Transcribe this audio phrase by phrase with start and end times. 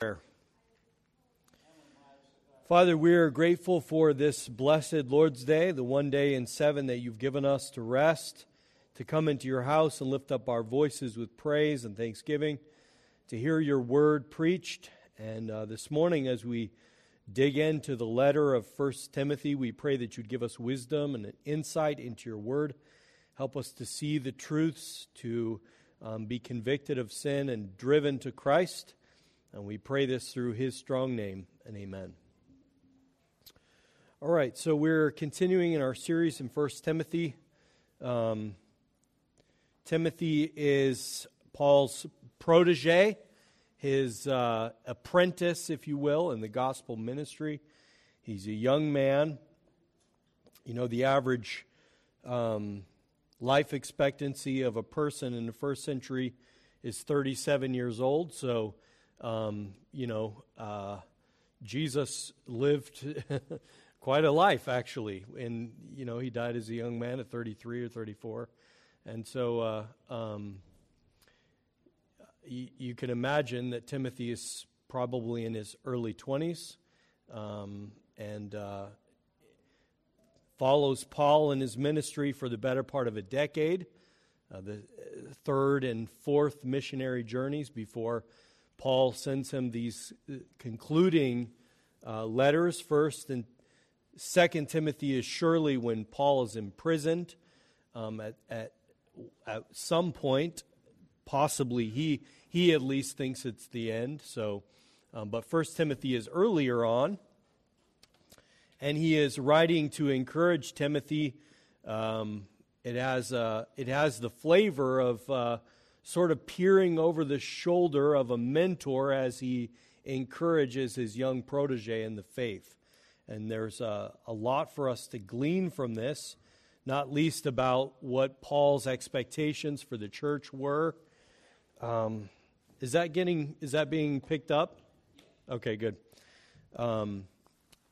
[0.00, 0.22] prayer.
[2.70, 7.00] Father, we are grateful for this blessed Lord's Day, the one day in seven that
[7.00, 8.46] you've given us to rest,
[8.94, 12.58] to come into your house and lift up our voices with praise and thanksgiving,
[13.28, 14.88] to hear your word preached.
[15.18, 16.70] And uh, this morning, as we
[17.30, 21.30] dig into the letter of First Timothy, we pray that you'd give us wisdom and
[21.44, 22.72] insight into your word.
[23.34, 25.60] Help us to see the truths, to
[26.00, 28.94] um, be convicted of sin and driven to Christ.
[29.52, 32.12] And we pray this through his strong name, and amen.
[34.20, 37.34] All right, so we're continuing in our series in First Timothy.
[38.00, 38.54] Um,
[39.84, 42.06] Timothy is Paul's
[42.38, 43.18] protege,
[43.76, 47.60] his uh, apprentice, if you will, in the gospel ministry.
[48.20, 49.38] He's a young man.
[50.64, 51.66] You know, the average
[52.24, 52.84] um,
[53.40, 56.34] life expectancy of a person in the first century
[56.84, 58.32] is 37 years old.
[58.32, 58.76] So
[59.20, 60.98] um, you know, uh,
[61.62, 63.22] Jesus lived
[64.00, 65.24] quite a life, actually.
[65.38, 68.48] And, you know, he died as a young man at 33 or 34.
[69.06, 70.56] And so uh, um,
[72.48, 76.76] y- you can imagine that Timothy is probably in his early 20s
[77.32, 78.86] um, and uh,
[80.58, 83.86] follows Paul in his ministry for the better part of a decade,
[84.52, 84.82] uh, the
[85.44, 88.24] third and fourth missionary journeys before
[88.80, 91.50] Paul sends him these uh, concluding
[92.04, 92.80] uh, letters.
[92.80, 93.44] First and
[94.16, 97.34] Second Timothy is surely when Paul is imprisoned
[97.94, 98.72] um, at, at,
[99.46, 100.62] at some point.
[101.26, 104.22] Possibly he he at least thinks it's the end.
[104.24, 104.64] So,
[105.12, 107.18] um, but First Timothy is earlier on,
[108.80, 111.34] and he is writing to encourage Timothy.
[111.86, 112.46] Um,
[112.82, 115.58] it has uh, it has the flavor of uh,
[116.02, 119.70] sort of peering over the shoulder of a mentor as he
[120.04, 122.74] encourages his young protege in the faith.
[123.28, 126.36] And there's a, a lot for us to glean from this,
[126.84, 130.96] not least about what Paul's expectations for the church were.
[131.80, 132.28] Um,
[132.80, 134.78] is that getting is that being picked up?
[135.48, 135.96] Okay, good.
[136.76, 137.24] Um,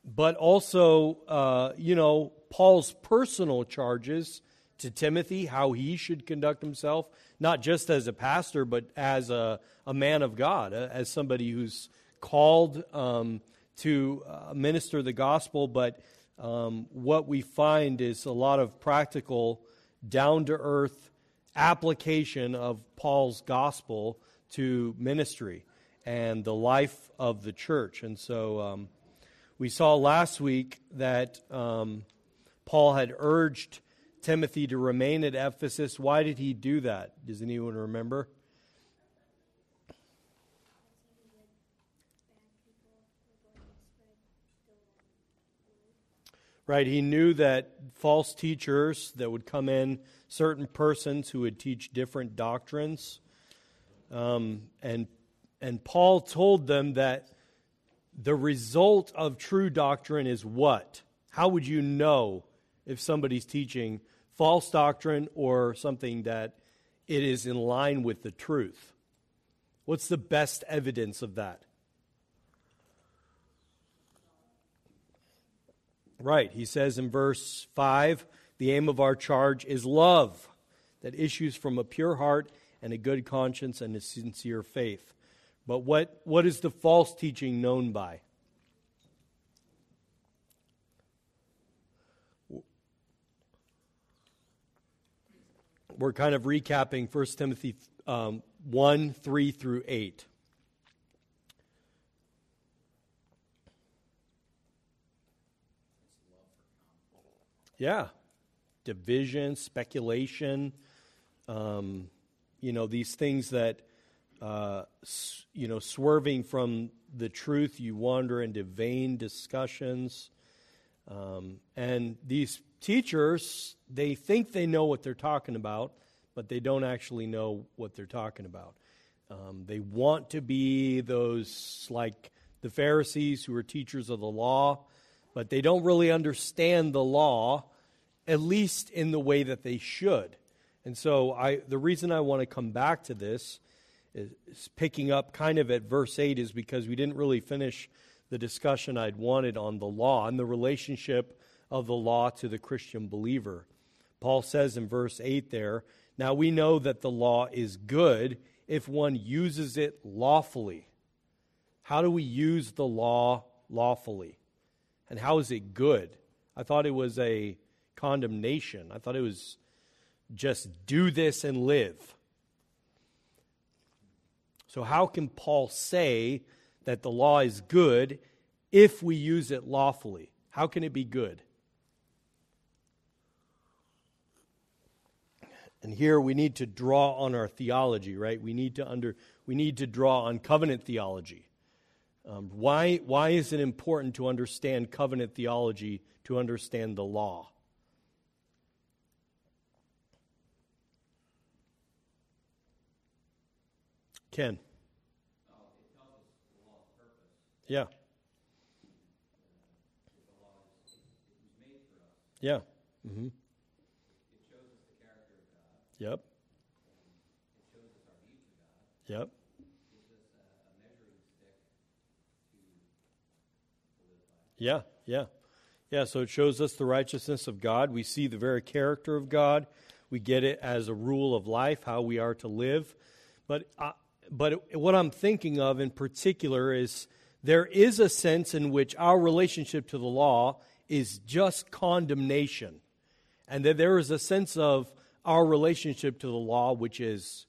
[0.03, 4.41] but also, uh, you know, Paul's personal charges
[4.79, 7.07] to Timothy, how he should conduct himself,
[7.39, 11.51] not just as a pastor, but as a, a man of God, uh, as somebody
[11.51, 13.41] who's called um,
[13.77, 15.67] to uh, minister the gospel.
[15.67, 16.01] But
[16.37, 19.61] um, what we find is a lot of practical,
[20.07, 21.09] down to earth
[21.55, 24.19] application of Paul's gospel
[24.51, 25.65] to ministry
[26.05, 28.03] and the life of the church.
[28.03, 28.87] And so um,
[29.57, 32.05] we saw last week that um,
[32.65, 33.81] Paul had urged
[34.21, 35.99] Timothy to remain at Ephesus.
[35.99, 37.25] Why did he do that?
[37.25, 38.27] Does anyone remember?
[46.67, 51.91] Right, he knew that false teachers that would come in, certain persons who would teach
[51.93, 53.21] different doctrines,
[54.11, 55.07] um, and
[55.61, 57.29] and Paul told them that
[58.21, 61.01] the result of true doctrine is what?
[61.31, 62.45] How would you know
[62.85, 64.01] if somebody's teaching
[64.39, 66.53] false doctrine or something that
[67.09, 68.93] it is in line with the truth.
[69.83, 71.63] What's the best evidence of that?
[76.21, 78.25] Right, he says in verse 5
[78.59, 80.47] the aim of our charge is love
[81.01, 82.49] that issues from a pure heart
[82.81, 85.13] and a good conscience and a sincere faith.
[85.67, 88.21] But what, what is the false teaching known by?
[95.99, 97.75] We're kind of recapping 1 Timothy
[98.07, 100.25] um, 1 3 through 8.
[107.77, 108.07] Yeah.
[108.85, 110.73] Division, speculation,
[111.47, 112.09] um,
[112.61, 113.81] you know, these things that,
[114.41, 114.83] uh,
[115.53, 120.29] you know, swerving from the truth, you wander into vain discussions.
[121.09, 125.93] Um, and these teachers, they think they know what they're talking about,
[126.35, 128.75] but they don't actually know what they're talking about.
[129.31, 134.85] Um, they want to be those like the Pharisees who are teachers of the law,
[135.33, 137.65] but they don't really understand the law,
[138.27, 140.35] at least in the way that they should.
[140.85, 143.59] And so, I, the reason I want to come back to this
[144.13, 147.89] is, is picking up kind of at verse 8 is because we didn't really finish
[148.29, 151.39] the discussion I'd wanted on the law and the relationship
[151.71, 153.65] of the law to the Christian believer.
[154.19, 155.83] Paul says in verse 8 there,
[156.17, 158.37] Now we know that the law is good
[158.67, 160.87] if one uses it lawfully.
[161.83, 164.37] How do we use the law lawfully?
[165.09, 166.17] And how is it good?
[166.55, 167.57] I thought it was a
[167.95, 168.91] condemnation.
[168.93, 169.57] I thought it was
[170.35, 172.15] just do this and live.
[174.67, 176.43] So, how can Paul say
[176.89, 178.17] that the law is good
[178.71, 180.31] if we use it lawfully?
[180.49, 181.43] How can it be good?
[185.83, 188.41] And here we need to draw on our theology, right?
[188.41, 189.15] We need to under
[189.45, 191.47] we need to draw on covenant theology.
[192.27, 197.51] Um, why, why is it important to understand covenant theology to understand the law?
[204.31, 204.57] Ken.
[207.69, 207.85] Yeah.
[212.41, 212.59] Yeah.
[213.07, 213.27] Mm-hmm.
[215.99, 216.19] Yep.
[219.05, 219.29] Yep.
[224.57, 225.25] Yeah, yeah.
[225.91, 227.91] Yeah, so it shows us the righteousness of God.
[227.91, 229.67] We see the very character of God.
[230.09, 232.95] We get it as a rule of life, how we are to live.
[233.47, 233.91] But, uh,
[234.31, 237.07] but what I'm thinking of in particular is
[237.43, 242.75] there is a sense in which our relationship to the law is just condemnation.
[243.47, 244.91] And that there is a sense of
[245.25, 247.45] our relationship to the law which is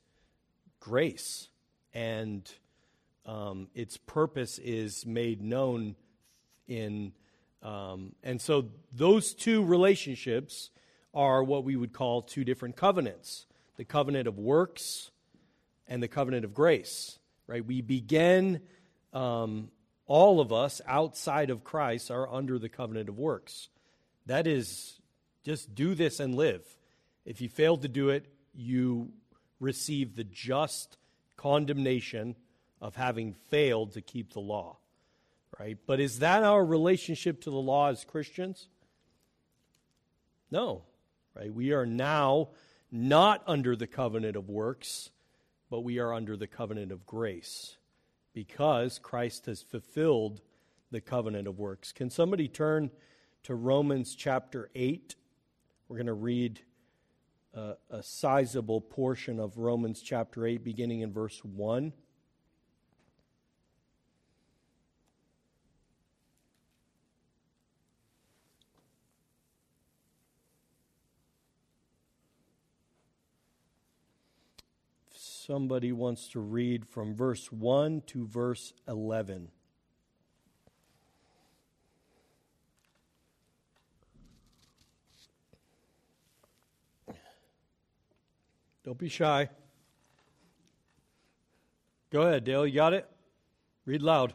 [0.78, 1.48] grace.
[1.92, 2.50] And
[3.26, 5.96] um, its purpose is made known
[6.68, 7.12] in
[7.62, 10.70] um, and so those two relationships
[11.12, 13.46] are what we would call two different covenants
[13.76, 15.10] the covenant of works
[15.86, 18.60] and the covenant of grace right we begin
[19.12, 19.68] um,
[20.10, 23.68] all of us outside of christ are under the covenant of works
[24.26, 25.00] that is
[25.44, 26.64] just do this and live
[27.24, 29.12] if you fail to do it you
[29.60, 30.96] receive the just
[31.36, 32.34] condemnation
[32.80, 34.76] of having failed to keep the law
[35.60, 35.78] right?
[35.86, 38.68] But is that our relationship to the law as Christians?
[40.50, 40.82] No,
[41.36, 41.52] right?
[41.52, 42.48] We are now
[42.90, 45.10] not under the covenant of works,
[45.70, 47.76] but we are under the covenant of grace
[48.32, 50.40] because Christ has fulfilled
[50.90, 51.92] the covenant of works.
[51.92, 52.90] Can somebody turn
[53.44, 55.14] to Romans chapter 8?
[55.88, 56.60] We're going to read
[57.54, 61.92] a, a sizable portion of Romans chapter 8, beginning in verse 1.
[75.50, 79.48] Somebody wants to read from verse 1 to verse 11.
[88.84, 89.48] Don't be shy.
[92.12, 92.64] Go ahead, Dale.
[92.64, 93.10] You got it?
[93.86, 94.34] Read loud.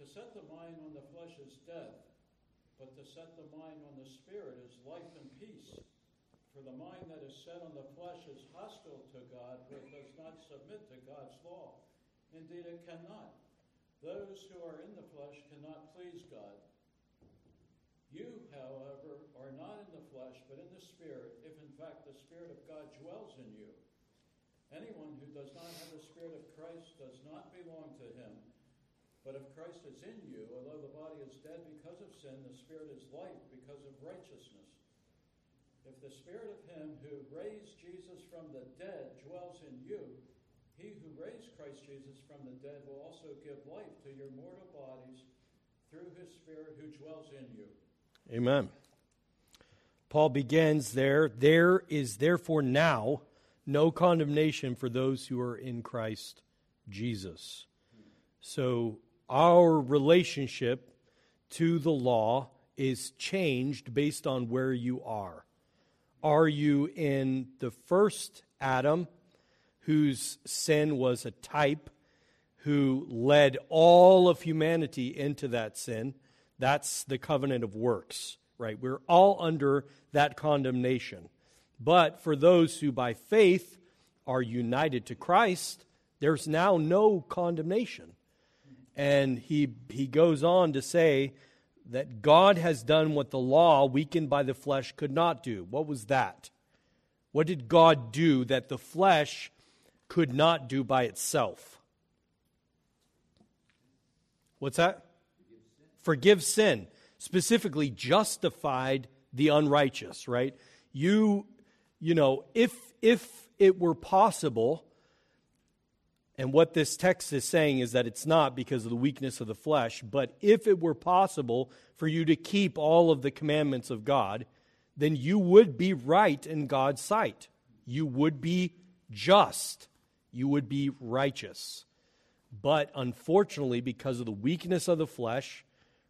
[0.00, 2.06] To set the mind on the flesh is death
[2.76, 5.72] but to set the mind on the Spirit is life and peace.
[6.52, 9.92] For the mind that is set on the flesh is hostile to God, for it
[9.92, 11.80] does not submit to God's law.
[12.36, 13.32] Indeed, it cannot.
[14.04, 16.56] Those who are in the flesh cannot please God.
[18.12, 22.16] You, however, are not in the flesh, but in the Spirit, if in fact the
[22.16, 23.72] Spirit of God dwells in you.
[24.72, 28.32] Anyone who does not have the Spirit of Christ does not belong to him.
[29.26, 32.54] But if Christ is in you, although the body is dead because of sin, the
[32.62, 34.70] spirit is life because of righteousness.
[35.82, 39.98] If the spirit of him who raised Jesus from the dead dwells in you,
[40.78, 44.70] he who raised Christ Jesus from the dead will also give life to your mortal
[44.70, 45.26] bodies
[45.90, 47.66] through his spirit who dwells in you.
[48.30, 48.70] Amen.
[50.08, 51.28] Paul begins there.
[51.28, 53.22] There is therefore now
[53.66, 56.42] no condemnation for those who are in Christ
[56.88, 57.66] Jesus.
[58.40, 60.90] So our relationship
[61.50, 65.44] to the law is changed based on where you are.
[66.22, 69.06] Are you in the first Adam,
[69.80, 71.90] whose sin was a type,
[72.58, 76.14] who led all of humanity into that sin?
[76.58, 78.80] That's the covenant of works, right?
[78.80, 81.28] We're all under that condemnation.
[81.78, 83.78] But for those who by faith
[84.26, 85.84] are united to Christ,
[86.18, 88.15] there's now no condemnation.
[88.96, 91.34] And he, he goes on to say
[91.90, 95.66] that God has done what the law, weakened by the flesh, could not do.
[95.68, 96.50] What was that?
[97.32, 99.52] What did God do that the flesh
[100.08, 101.82] could not do by itself?
[104.58, 105.04] What's that?
[106.02, 106.86] Forgive sin.
[107.18, 110.56] Specifically, justified the unrighteous, right?
[110.92, 111.46] You,
[112.00, 112.72] you know, if,
[113.02, 114.85] if it were possible,
[116.38, 119.46] and what this text is saying is that it's not because of the weakness of
[119.46, 123.90] the flesh, but if it were possible for you to keep all of the commandments
[123.90, 124.44] of God,
[124.96, 127.48] then you would be right in God's sight.
[127.86, 128.74] You would be
[129.10, 129.88] just.
[130.30, 131.86] You would be righteous.
[132.60, 135.64] But unfortunately, because of the weakness of the flesh,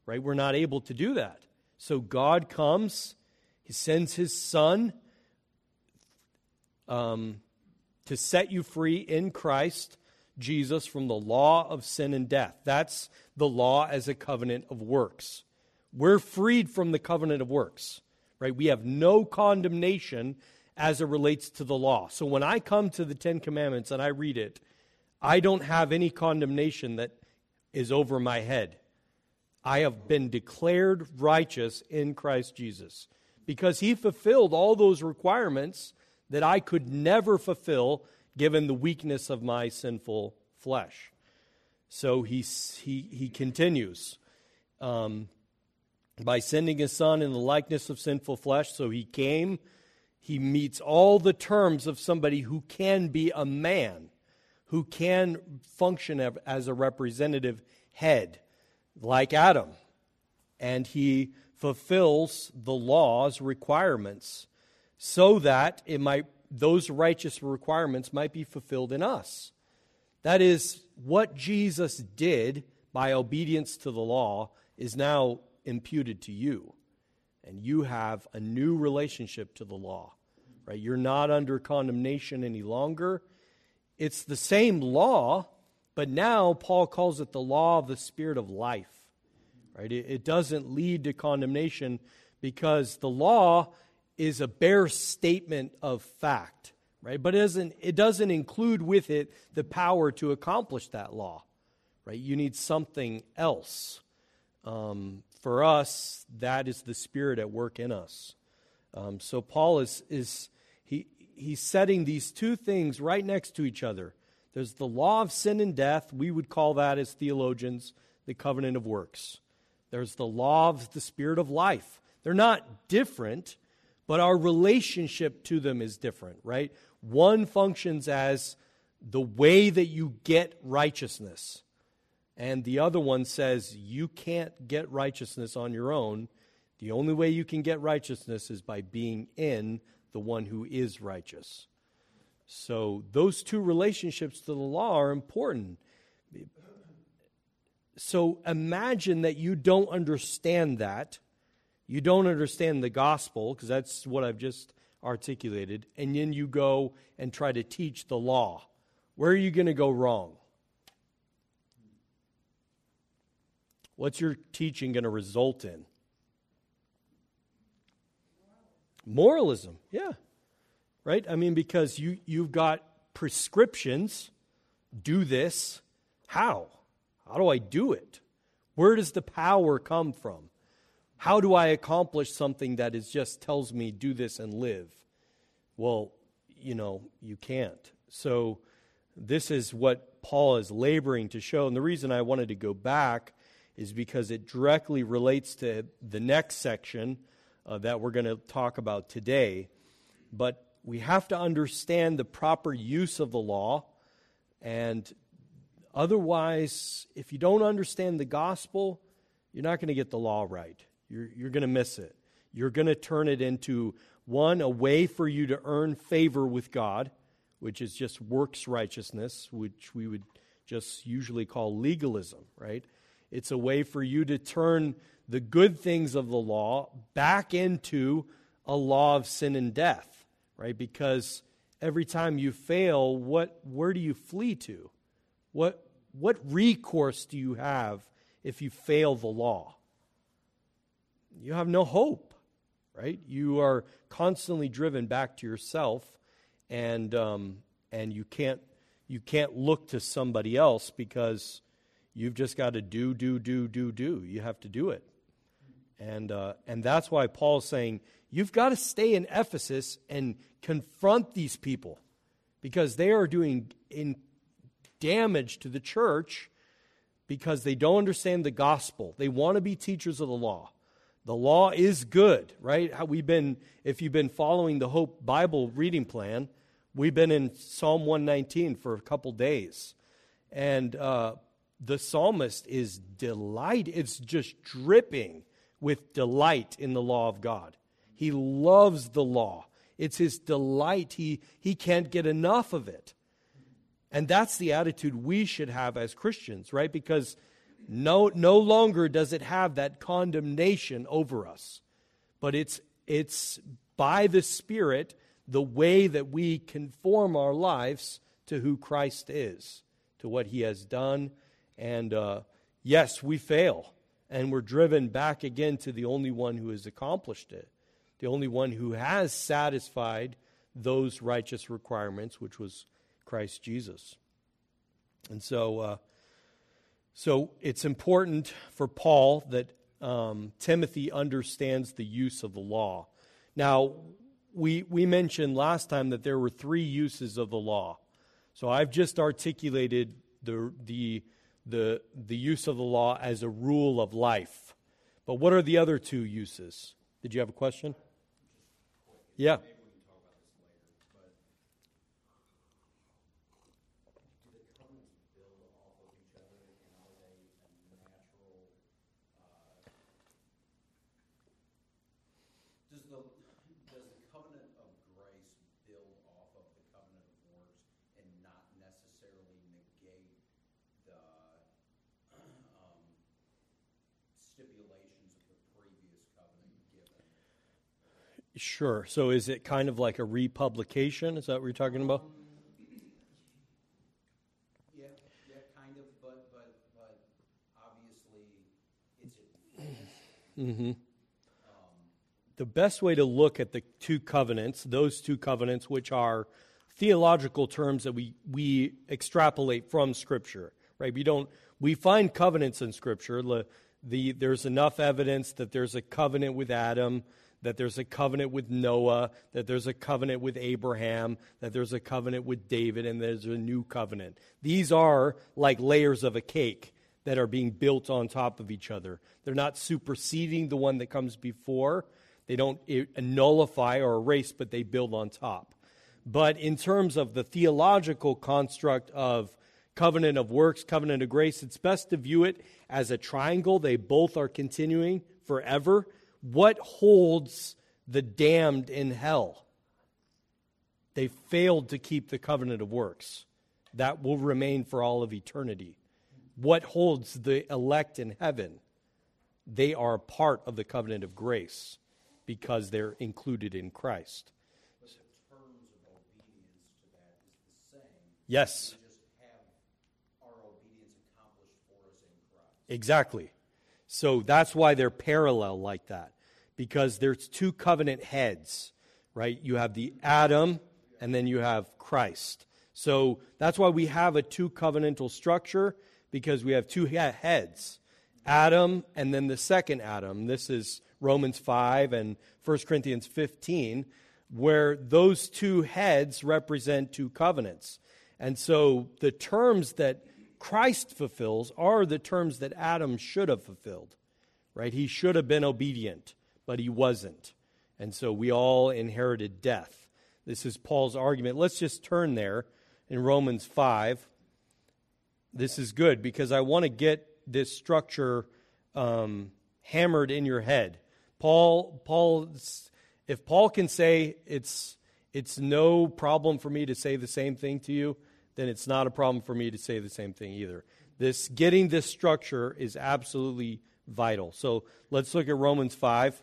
[0.06, 1.40] right, we're not able to do that.
[1.78, 3.14] So God comes,
[3.62, 4.92] He sends His Son
[6.88, 7.40] um,
[8.06, 9.98] to set you free in Christ
[10.38, 12.54] Jesus from the law of sin and death.
[12.64, 15.44] That's the law as a covenant of works.
[15.92, 18.00] We're freed from the covenant of works,
[18.38, 18.54] right?
[18.54, 20.36] We have no condemnation
[20.76, 22.08] as it relates to the law.
[22.08, 24.60] So when I come to the Ten Commandments and I read it,
[25.22, 27.12] I don't have any condemnation that
[27.72, 28.76] is over my head.
[29.64, 33.08] I have been declared righteous in Christ Jesus
[33.46, 35.94] because he fulfilled all those requirements
[36.30, 38.04] that I could never fulfill
[38.36, 41.12] given the weakness of my sinful flesh.
[41.88, 44.18] So he, he, he continues
[44.80, 45.28] um,
[46.22, 48.72] by sending his son in the likeness of sinful flesh.
[48.72, 49.58] So he came,
[50.18, 54.10] he meets all the terms of somebody who can be a man,
[54.66, 57.62] who can function as a representative
[57.92, 58.40] head,
[59.00, 59.70] like Adam.
[60.58, 64.46] And he fulfills the law's requirements
[64.98, 69.52] so that it might those righteous requirements might be fulfilled in us.
[70.22, 76.72] That is, what Jesus did by obedience to the law is now imputed to you.
[77.44, 80.14] And you have a new relationship to the law.
[80.66, 80.78] Right?
[80.78, 83.22] You're not under condemnation any longer.
[83.98, 85.48] It's the same law,
[85.94, 88.90] but now Paul calls it the law of the spirit of life.
[89.78, 89.92] Right?
[89.92, 92.00] It, doesn't lead to condemnation
[92.40, 93.74] because the law
[94.16, 97.22] is a bare statement of fact, right?
[97.22, 101.44] But it doesn't, it doesn't include with it the power to accomplish that law,
[102.04, 102.18] right?
[102.18, 104.00] You need something else.
[104.64, 108.34] Um, for us, that is the Spirit at work in us.
[108.94, 110.48] Um, so Paul is, is
[110.84, 111.06] he,
[111.36, 114.14] he's setting these two things right next to each other.
[114.54, 116.12] There's the law of sin and death.
[116.12, 117.92] We would call that, as theologians,
[118.24, 119.38] the covenant of works.
[119.90, 122.00] There's the law of the spirit of life.
[122.22, 123.56] They're not different,
[124.06, 126.72] but our relationship to them is different, right?
[127.00, 128.56] One functions as
[129.00, 131.62] the way that you get righteousness,
[132.36, 136.28] and the other one says you can't get righteousness on your own.
[136.78, 139.80] The only way you can get righteousness is by being in
[140.12, 141.66] the one who is righteous.
[142.46, 145.78] So, those two relationships to the law are important.
[147.96, 151.18] So, imagine that you don't understand that
[151.86, 154.72] you don't understand the gospel, because that's what I've just
[155.04, 158.66] articulated, and then you go and try to teach the law.
[159.14, 160.32] Where are you going to go wrong?
[163.94, 165.86] What's your teaching going to result in?
[169.06, 170.12] Moralism, yeah.
[171.04, 171.24] Right?
[171.30, 172.82] I mean, because you, you've got
[173.14, 174.30] prescriptions
[175.02, 175.80] do this.
[176.26, 176.66] How?
[177.26, 178.20] How do I do it?
[178.74, 180.50] Where does the power come from?
[181.16, 184.88] How do I accomplish something that is just tells me do this and live?
[185.76, 186.12] Well,
[186.60, 187.92] you know, you can't.
[188.08, 188.58] So
[189.16, 191.66] this is what Paul is laboring to show.
[191.66, 193.32] And the reason I wanted to go back
[193.76, 197.18] is because it directly relates to the next section
[197.66, 199.68] uh, that we're going to talk about today.
[200.32, 203.86] But we have to understand the proper use of the law.
[204.62, 205.10] And
[205.94, 209.00] otherwise, if you don't understand the gospel,
[209.52, 210.85] you're not going to get the law right.
[211.08, 212.14] You're, you're going to miss it.
[212.52, 213.94] You're going to turn it into
[214.24, 217.10] one, a way for you to earn favor with God,
[217.60, 220.24] which is just works righteousness, which we would
[220.66, 222.84] just usually call legalism, right?
[223.30, 224.94] It's a way for you to turn
[225.28, 228.26] the good things of the law back into
[228.66, 230.24] a law of sin and death,
[230.56, 230.76] right?
[230.76, 231.42] Because
[231.80, 234.90] every time you fail, what where do you flee to?
[235.52, 238.04] What what recourse do you have
[238.42, 239.75] if you fail the law?
[241.40, 242.34] You have no hope,
[242.94, 243.18] right?
[243.26, 246.04] You are constantly driven back to yourself,
[246.70, 247.58] and um,
[247.92, 248.60] and you can't
[249.06, 251.62] you can't look to somebody else because
[252.14, 254.22] you've just got to do do do do do.
[254.24, 255.04] You have to do it,
[255.98, 258.00] and uh, and that's why Paul's saying
[258.30, 261.98] you've got to stay in Ephesus and confront these people
[262.60, 264.16] because they are doing in
[264.98, 266.50] damage to the church
[267.26, 269.14] because they don't understand the gospel.
[269.18, 270.70] They want to be teachers of the law.
[271.26, 272.94] The law is good, right?
[272.94, 276.48] How we've been, if you've been following the Hope Bible reading plan,
[276.94, 279.96] we've been in Psalm 119 for a couple days.
[280.52, 281.34] And uh,
[281.84, 285.42] the psalmist is delight, it's just dripping
[285.80, 287.76] with delight in the law of God.
[288.14, 289.66] He loves the law.
[289.98, 291.14] It's his delight.
[291.14, 293.14] He, he can't get enough of it.
[294.12, 296.92] And that's the attitude we should have as Christians, right?
[296.92, 297.36] Because
[297.88, 301.80] no, no longer does it have that condemnation over us,
[302.40, 303.60] but it's, it's
[303.96, 305.14] by the Spirit
[305.48, 309.82] the way that we conform our lives to who Christ is,
[310.18, 311.30] to what he has done.
[311.78, 312.40] And uh,
[312.82, 313.92] yes, we fail,
[314.28, 317.68] and we're driven back again to the only one who has accomplished it,
[318.18, 320.36] the only one who has satisfied
[320.74, 322.86] those righteous requirements, which was
[323.24, 324.16] Christ Jesus.
[325.30, 325.96] And so, uh,
[327.18, 329.70] so it's important for Paul that
[330.02, 333.08] um, Timothy understands the use of the law.
[333.56, 333.94] Now,
[334.52, 338.00] we, we mentioned last time that there were three uses of the law.
[338.52, 341.24] So I've just articulated the, the,
[341.64, 344.74] the, the use of the law as a rule of life.
[345.24, 346.96] But what are the other two uses?
[347.22, 347.94] Did you have a question?
[349.36, 349.56] Yeah.
[378.56, 379.04] Sure.
[379.06, 381.36] So is it kind of like a republication?
[381.36, 382.22] Is that what you're talking about?
[382.22, 382.30] Um,
[384.98, 385.08] yeah,
[385.46, 387.18] yeah, kind of, but but but
[387.84, 388.48] obviously
[389.22, 389.36] it's.
[390.58, 390.88] mm-hmm.
[390.88, 390.94] Um,
[392.56, 396.48] the best way to look at the two covenants, those two covenants, which are
[396.96, 401.12] theological terms that we we extrapolate from Scripture, right?
[401.12, 403.42] We don't we find covenants in Scripture.
[403.42, 403.66] The,
[404.02, 407.22] the there's enough evidence that there's a covenant with Adam
[407.62, 412.00] that there's a covenant with Noah, that there's a covenant with Abraham, that there's a
[412.00, 414.38] covenant with David, and there's a new covenant.
[414.62, 418.90] These are like layers of a cake that are being built on top of each
[418.90, 419.20] other.
[419.44, 422.04] They're not superseding the one that comes before,
[422.46, 422.78] they don't
[423.18, 425.74] nullify or erase, but they build on top.
[426.24, 429.52] But in terms of the theological construct of
[429.94, 433.78] covenant of works, covenant of grace, it's best to view it as a triangle.
[433.78, 436.06] They both are continuing forever
[436.52, 437.74] what holds
[438.06, 439.64] the damned in hell?
[441.14, 443.46] They failed to keep the covenant of works.
[443.94, 445.96] That will remain for all of eternity.
[446.54, 448.80] What holds the elect in heaven?
[449.66, 451.98] They are part of the covenant of grace
[452.44, 454.52] because they're included in Christ.
[458.46, 458.94] Yes.
[462.88, 463.50] Exactly.
[464.06, 466.32] So that's why they're parallel like that,
[466.76, 468.92] because there's two covenant heads,
[469.34, 469.58] right?
[469.62, 470.80] You have the Adam,
[471.20, 472.66] and then you have Christ.
[472.92, 475.96] So that's why we have a two covenantal structure,
[476.30, 478.00] because we have two heads
[478.46, 480.46] Adam, and then the second Adam.
[480.46, 484.06] This is Romans 5 and 1 Corinthians 15,
[484.50, 487.98] where those two heads represent two covenants.
[488.38, 490.24] And so the terms that
[490.58, 494.16] Christ fulfills are the terms that Adam should have fulfilled,
[494.74, 494.92] right?
[494.92, 496.34] He should have been obedient,
[496.66, 497.54] but he wasn't.
[497.98, 500.06] And so we all inherited death.
[500.44, 501.56] This is Paul's argument.
[501.56, 502.66] Let's just turn there
[503.08, 504.28] in Romans 5.
[505.54, 508.46] This is good because I want to get this structure
[508.94, 509.52] um,
[509.82, 510.98] hammered in your head.
[511.38, 512.48] Paul, Paul,
[513.26, 514.96] if Paul can say it's,
[515.32, 518.16] it's no problem for me to say the same thing to you,
[518.56, 520.84] then it's not a problem for me to say the same thing either.
[521.18, 524.52] This getting this structure is absolutely vital.
[524.52, 526.42] So let's look at Romans 5,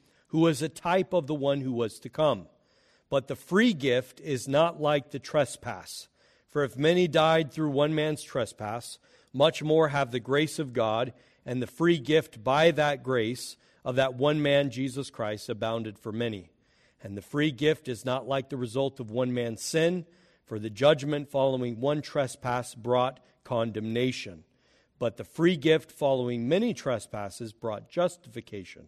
[0.31, 2.47] who was a type of the one who was to come.
[3.09, 6.07] But the free gift is not like the trespass.
[6.47, 8.97] For if many died through one man's trespass,
[9.33, 11.11] much more have the grace of God
[11.45, 16.13] and the free gift by that grace of that one man, Jesus Christ, abounded for
[16.13, 16.49] many.
[17.03, 20.05] And the free gift is not like the result of one man's sin,
[20.45, 24.45] for the judgment following one trespass brought condemnation.
[24.97, 28.87] But the free gift following many trespasses brought justification.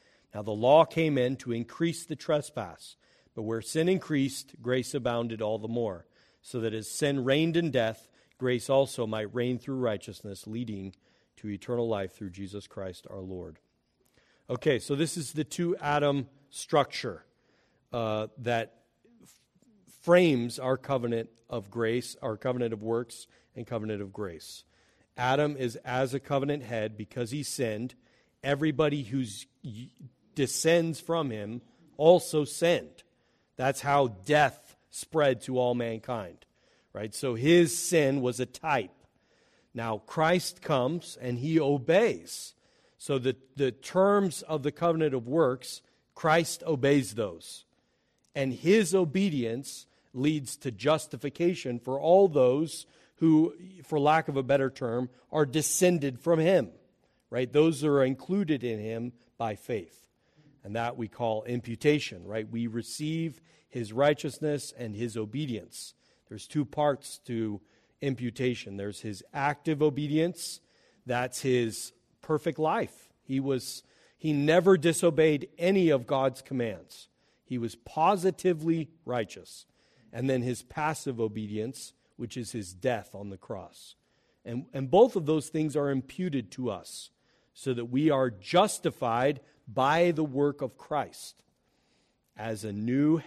[0.33, 2.95] Now the law came in to increase the trespass,
[3.35, 6.05] but where sin increased, grace abounded all the more,
[6.41, 10.95] so that as sin reigned in death, grace also might reign through righteousness, leading
[11.37, 13.59] to eternal life through Jesus Christ our Lord.
[14.49, 17.25] Okay, so this is the two Adam structure
[17.93, 18.73] uh, that
[19.23, 19.29] f-
[20.01, 24.63] frames our covenant of grace, our covenant of works, and covenant of grace.
[25.17, 27.95] Adam is as a covenant head because he sinned.
[28.43, 29.23] Everybody who
[30.35, 31.61] descends from him
[31.97, 33.03] also sinned.
[33.57, 36.45] That's how death spread to all mankind
[36.93, 37.13] right?
[37.13, 38.91] So his sin was a type.
[39.73, 42.53] Now Christ comes and he obeys.
[42.97, 45.81] So the, the terms of the covenant of works,
[46.13, 47.65] Christ obeys those.
[48.35, 54.69] And his obedience leads to justification for all those who, for lack of a better
[54.69, 56.69] term, are descended from him,
[57.29, 57.51] right?
[57.51, 60.00] Those that are included in him by faith.
[60.63, 62.49] And that we call imputation, right?
[62.49, 65.93] We receive his righteousness and his obedience.
[66.29, 67.61] There's two parts to
[68.01, 70.59] imputation there's his active obedience,
[71.05, 73.09] that's his perfect life.
[73.23, 73.83] He was
[74.17, 77.07] he never disobeyed any of God's commands.
[77.43, 79.65] He was positively righteous.
[80.13, 83.95] And then his passive obedience, which is his death on the cross.
[84.45, 87.09] And, and both of those things are imputed to us
[87.53, 91.43] so that we are justified by the work of Christ
[92.37, 93.21] as a new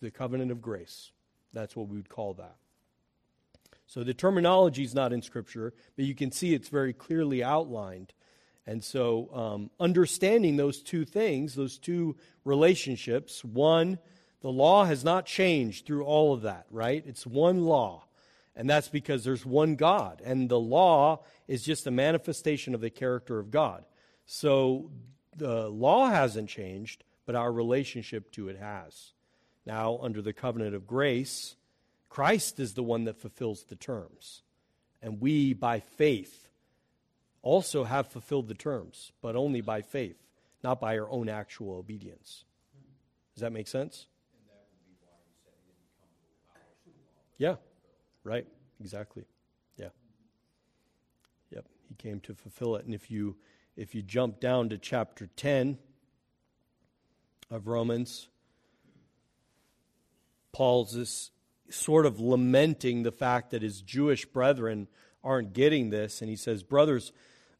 [0.00, 1.10] the covenant of grace.
[1.52, 2.56] That's what we would call that.
[3.86, 8.12] So the terminology is not in Scripture, but you can see it's very clearly outlined.
[8.66, 13.98] And so um, understanding those two things, those two relationships, one,
[14.42, 17.02] the law has not changed through all of that, right?
[17.06, 18.04] It's one law.
[18.54, 20.20] And that's because there's one God.
[20.24, 23.84] And the law is just a manifestation of the character of God.
[24.26, 24.90] So
[25.38, 29.12] the law hasn't changed, but our relationship to it has.
[29.64, 31.56] Now, under the covenant of grace,
[32.08, 34.42] Christ is the one that fulfills the terms.
[35.02, 36.48] And we, by faith,
[37.42, 40.16] also have fulfilled the terms, but only by faith,
[40.64, 42.44] not by our own actual obedience.
[43.34, 44.06] Does that make sense?
[47.36, 47.56] Yeah,
[48.24, 48.46] right,
[48.80, 49.24] exactly.
[49.76, 49.90] Yeah.
[51.52, 52.84] Yep, he came to fulfill it.
[52.84, 53.36] And if you
[53.78, 55.78] if you jump down to chapter 10
[57.48, 58.28] of Romans,
[60.52, 61.30] Paul's this
[61.70, 64.88] sort of lamenting the fact that his Jewish brethren
[65.22, 66.20] aren't getting this.
[66.20, 67.12] And he says, Brothers,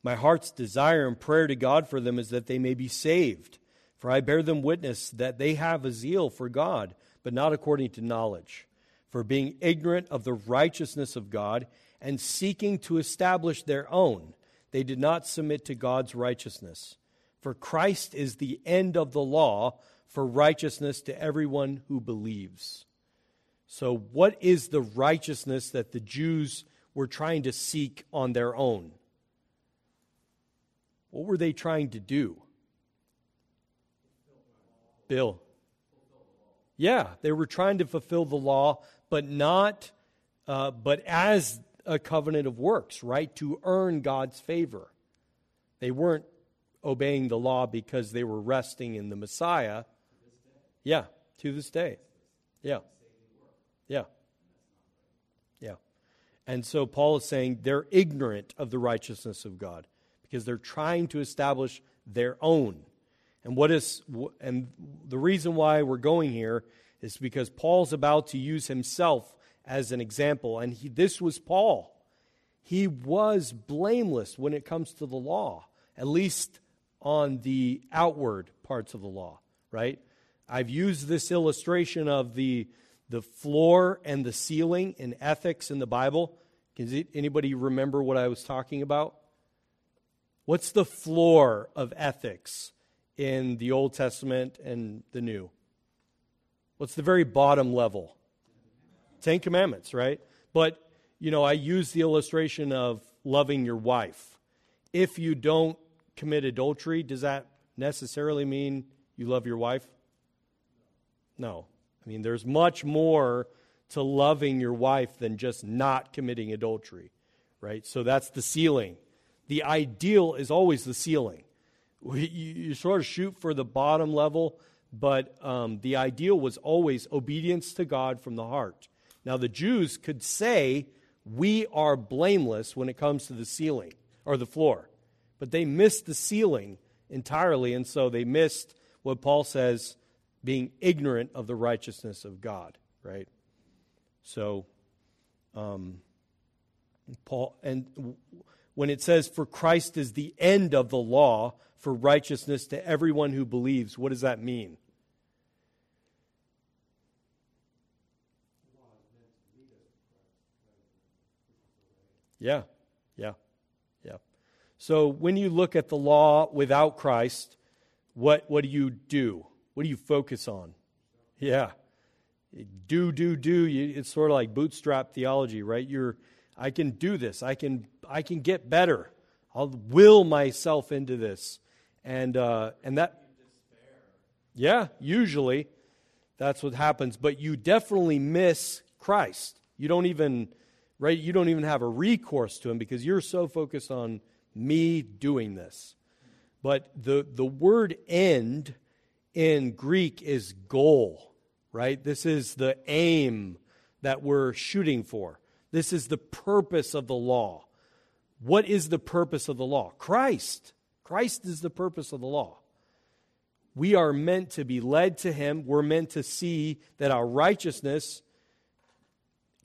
[0.02, 3.58] my heart's desire and prayer to God for them is that they may be saved.
[3.98, 7.90] For I bear them witness that they have a zeal for God, but not according
[7.90, 8.66] to knowledge.
[9.08, 11.68] For being ignorant of the righteousness of God
[12.00, 14.34] and seeking to establish their own,
[14.70, 16.96] they did not submit to God's righteousness.
[17.40, 22.86] For Christ is the end of the law for righteousness to everyone who believes.
[23.66, 28.92] So, what is the righteousness that the Jews were trying to seek on their own?
[31.10, 32.42] What were they trying to do?
[35.06, 35.40] Bill.
[36.76, 39.90] Yeah, they were trying to fulfill the law, but not,
[40.46, 43.34] uh, but as a covenant of works, right?
[43.36, 44.92] To earn God's favor.
[45.80, 46.26] They weren't
[46.84, 49.84] obeying the law because they were resting in the Messiah
[50.84, 51.04] yeah,
[51.38, 51.98] to this day.
[52.62, 52.78] Yeah.
[53.88, 54.04] Yeah.
[55.60, 55.74] Yeah.
[56.46, 59.86] And so Paul is saying they're ignorant of the righteousness of God
[60.22, 62.80] because they're trying to establish their own.
[63.44, 64.02] And what is
[64.40, 64.68] and
[65.06, 66.64] the reason why we're going here
[67.00, 69.34] is because Paul's about to use himself
[69.68, 71.94] as an example and he, this was Paul.
[72.62, 76.58] He was blameless when it comes to the law, at least
[77.00, 80.00] on the outward parts of the law, right?
[80.48, 82.68] I've used this illustration of the
[83.10, 86.36] the floor and the ceiling in ethics in the Bible.
[86.76, 89.14] Can anybody remember what I was talking about?
[90.44, 92.72] What's the floor of ethics
[93.16, 95.50] in the Old Testament and the New?
[96.76, 98.17] What's the very bottom level?
[99.20, 100.20] Ten Commandments, right?
[100.52, 100.80] But,
[101.18, 104.38] you know, I use the illustration of loving your wife.
[104.92, 105.78] If you don't
[106.16, 109.86] commit adultery, does that necessarily mean you love your wife?
[111.36, 111.66] No.
[112.04, 113.48] I mean, there's much more
[113.90, 117.10] to loving your wife than just not committing adultery,
[117.60, 117.86] right?
[117.86, 118.96] So that's the ceiling.
[119.46, 121.44] The ideal is always the ceiling.
[122.14, 124.58] You, sort of shoot for the bottom level,
[124.92, 128.88] but um, the ideal was always obedience to God from the heart.
[129.28, 130.86] Now, the Jews could say,
[131.26, 133.92] We are blameless when it comes to the ceiling
[134.24, 134.88] or the floor,
[135.38, 136.78] but they missed the ceiling
[137.10, 139.98] entirely, and so they missed what Paul says
[140.42, 143.28] being ignorant of the righteousness of God, right?
[144.22, 144.64] So,
[145.54, 145.98] um,
[147.26, 148.16] Paul, and
[148.76, 153.34] when it says, For Christ is the end of the law for righteousness to everyone
[153.34, 154.78] who believes, what does that mean?
[162.38, 162.62] Yeah,
[163.16, 163.32] yeah,
[164.04, 164.16] yeah.
[164.78, 167.56] So when you look at the law without Christ,
[168.14, 169.46] what, what do you do?
[169.74, 170.74] What do you focus on?
[171.38, 171.70] Yeah.
[172.86, 173.66] Do, do, do.
[173.66, 175.86] It's sort of like bootstrap theology, right?
[175.86, 176.16] You're,
[176.56, 177.42] I can do this.
[177.42, 179.10] I can, I can get better.
[179.54, 181.60] I'll will myself into this.
[182.04, 183.22] And, uh, and that,
[184.54, 185.68] yeah, usually
[186.38, 187.16] that's what happens.
[187.16, 189.60] But you definitely miss Christ.
[189.76, 190.48] You don't even,
[190.98, 191.16] right?
[191.16, 194.20] You don't even have a recourse to him because you're so focused on
[194.54, 195.94] me doing this.
[196.62, 198.74] But the, the word end
[199.32, 201.32] in Greek is goal,
[201.72, 202.02] right?
[202.02, 203.58] This is the aim
[204.02, 205.38] that we're shooting for.
[205.70, 207.66] This is the purpose of the law.
[208.40, 209.92] What is the purpose of the law?
[209.98, 210.72] Christ.
[211.04, 212.58] Christ is the purpose of the law.
[213.74, 215.64] We are meant to be led to Him.
[215.64, 218.22] We're meant to see that our righteousness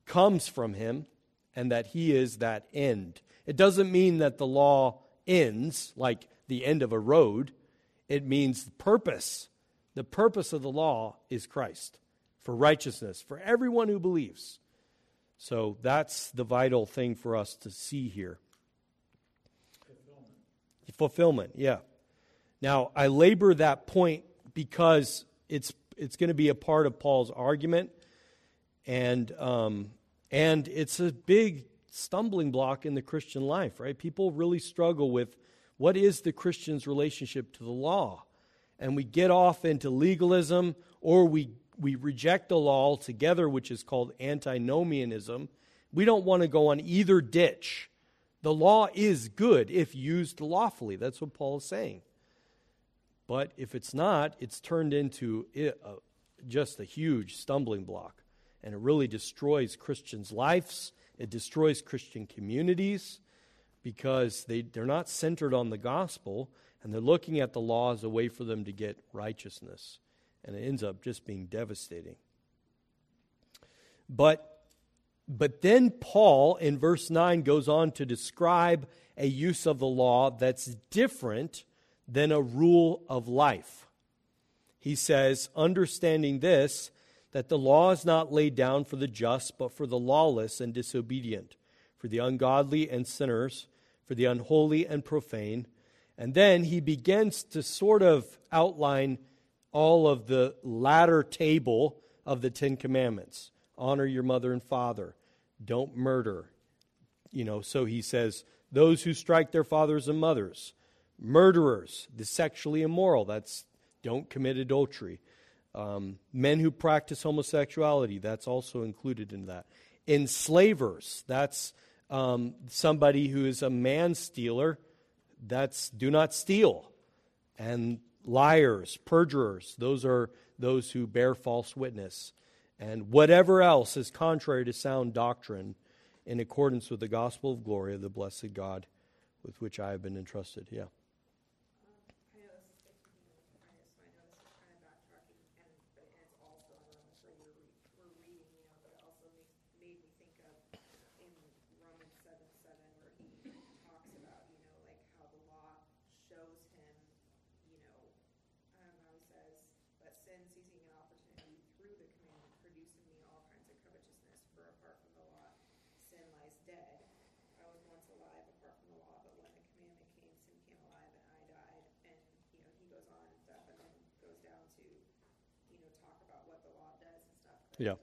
[0.05, 1.07] comes from Him
[1.55, 3.21] and that He is that end.
[3.45, 7.51] It doesn't mean that the law ends like the end of a road,
[8.07, 9.49] it means the purpose.
[9.95, 11.99] The purpose of the law is Christ
[12.41, 14.59] for righteousness, for everyone who believes.
[15.37, 18.39] So that's the vital thing for us to see here.
[19.85, 20.97] Fulfillment.
[20.97, 21.77] Fulfillment, yeah.
[22.61, 27.31] Now, I labor that point because it's, it's going to be a part of Paul's
[27.31, 27.91] argument,
[28.85, 29.91] and, um,
[30.33, 33.97] and it's a big stumbling block in the Christian life, right?
[33.97, 35.35] People really struggle with
[35.77, 38.25] what is the Christian's relationship to the law?
[38.79, 43.83] and we get off into legalism or we, we reject the law altogether, which is
[43.83, 45.49] called antinomianism.
[45.93, 47.89] We don't want to go on either ditch.
[48.41, 50.97] The law is good if used lawfully.
[50.97, 52.01] That's what Paul is saying.
[53.25, 55.45] But if it's not, it's turned into
[56.47, 58.22] just a huge stumbling block.
[58.63, 63.19] And it really destroys Christians' lives, it destroys Christian communities
[63.83, 66.49] because they, they're not centered on the gospel
[66.81, 69.99] and they're looking at the law as a way for them to get righteousness.
[70.43, 72.15] And it ends up just being devastating.
[74.09, 74.65] But,
[75.27, 80.31] but then Paul, in verse 9, goes on to describe a use of the law
[80.31, 81.63] that's different
[82.07, 83.87] than a rule of life.
[84.79, 86.91] He says, understanding this,
[87.33, 90.73] that the law is not laid down for the just, but for the lawless and
[90.73, 91.57] disobedient,
[91.97, 93.67] for the ungodly and sinners,
[94.05, 95.67] for the unholy and profane
[96.17, 99.17] and then he begins to sort of outline
[99.71, 105.15] all of the latter table of the Ten Commandments honor your mother and father,
[105.63, 106.51] don't murder.
[107.31, 110.73] You know, so he says, those who strike their fathers and mothers,
[111.19, 113.65] murderers, the sexually immoral, that's
[114.03, 115.19] don't commit adultery.
[115.75, 119.65] Um, men who practice homosexuality, that's also included in that.
[120.07, 121.73] Enslavers, that's
[122.09, 124.77] um, somebody who is a man stealer
[125.45, 126.91] that's do not steal.
[127.57, 132.33] And liars, perjurers, those are those who bear false witness.
[132.79, 135.75] And whatever else is contrary to sound doctrine
[136.25, 138.85] in accordance with the gospel of glory of the blessed God
[139.43, 140.67] with which I have been entrusted.
[140.71, 140.85] Yeah.
[163.33, 163.53] I
[164.53, 165.49] For apart from the law,
[166.11, 167.01] sin lies dead.
[167.57, 170.81] I was once alive apart from the law, but when the commandment came, sin came
[170.85, 171.85] alive and I died.
[172.05, 172.19] And,
[172.53, 176.19] you know, he goes on and stuff and then goes down to, you know, talk
[176.27, 177.31] about what the law does and stuff.
[177.31, 177.31] But Yeah.
[177.31, 177.41] It just made me think of that particular kind of scripture where it, um, the
[177.41, 177.97] law shows you.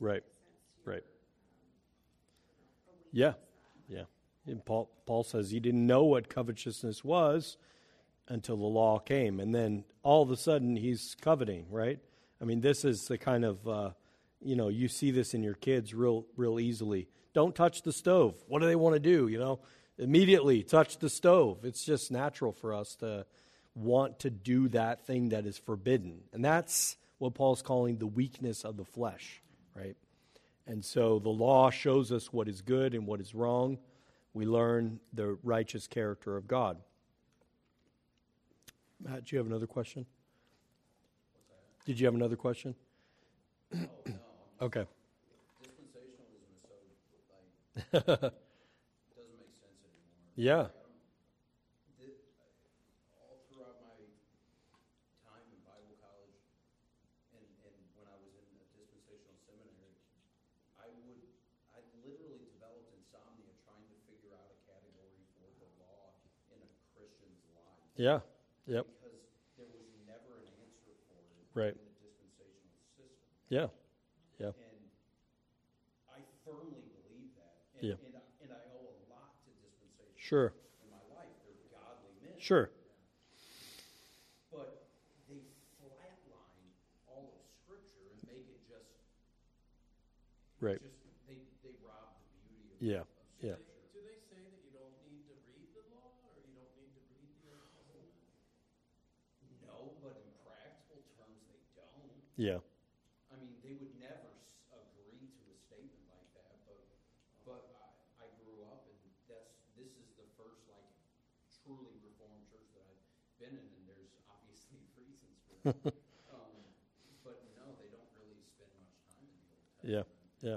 [0.00, 0.22] Right.
[0.84, 1.02] Right.
[2.88, 3.32] um, Yeah.
[3.88, 4.02] Yeah.
[4.46, 7.56] And Paul, Paul says he didn't know what covetousness was
[8.28, 9.40] until the law came.
[9.40, 12.00] And then all of a sudden he's coveting, right?
[12.40, 13.90] I mean, this is the kind of, uh,
[14.42, 17.08] you know, you see this in your kids real, real easily.
[17.32, 18.34] Don't touch the stove.
[18.46, 19.28] What do they want to do?
[19.28, 19.60] You know,
[19.98, 21.64] immediately touch the stove.
[21.64, 23.26] It's just natural for us to
[23.74, 26.20] want to do that thing that is forbidden.
[26.32, 29.42] And that's what Paul's calling the weakness of the flesh,
[29.74, 29.96] right?
[30.66, 33.78] And so the law shows us what is good and what is wrong.
[34.32, 36.78] We learn the righteous character of God.
[39.02, 40.06] Matt, do you have another question?
[41.84, 42.74] Did you have another question?
[43.74, 44.14] Oh, no,
[44.62, 44.86] Okay.
[45.64, 48.32] dispensationalism is so, like,
[49.14, 50.23] doesn't make sense anymore.
[50.36, 50.66] Yeah.
[53.14, 53.94] All throughout my
[55.22, 56.42] time in Bible college
[57.38, 59.94] and, and when I was in a dispensational seminary,
[60.82, 61.22] I would,
[61.70, 66.18] I literally developed insomnia trying to figure out a category for the law
[66.50, 67.86] in a Christian's life.
[67.94, 68.18] Yeah.
[68.66, 68.90] Yep.
[68.90, 69.22] Because
[69.54, 71.78] there was never an answer for it Right.
[71.78, 73.30] in the dispensational system.
[73.54, 73.70] Yeah.
[74.42, 74.50] Yeah.
[74.50, 74.82] And
[76.10, 77.70] I firmly believe that.
[77.78, 78.02] And, Yeah.
[78.02, 80.52] and, I, and I owe a lot to dispensation Sure.
[80.80, 81.30] in my life.
[81.44, 82.34] They're godly men.
[82.38, 82.68] Sure.
[84.50, 84.74] But
[85.26, 85.38] they
[85.78, 86.72] flatline
[87.06, 88.90] all of Scripture and make it just.
[90.60, 90.80] Right.
[90.80, 93.00] Just they they rob the beauty of, Yeah.
[93.00, 93.06] of
[93.40, 93.54] Yeah.
[93.92, 96.90] Do they say that you don't need to read the law, or you don't need
[96.94, 98.10] to read the Old Testament?
[99.60, 102.22] No, but in practical terms, they don't.
[102.36, 102.58] Yeah.
[103.30, 106.78] I mean, they would never s- agree to a statement like that, but,
[107.44, 108.94] but I, I grew up and
[109.26, 110.84] that's, this is the first like
[111.50, 113.00] truly reformed church that I've
[113.38, 115.53] been in, and there's obviously reasons for that.
[115.53, 115.92] Um, but no,
[117.24, 119.26] they don't really spend much time
[119.82, 120.06] in the Old
[120.42, 120.50] Yeah.
[120.50, 120.56] Yeah.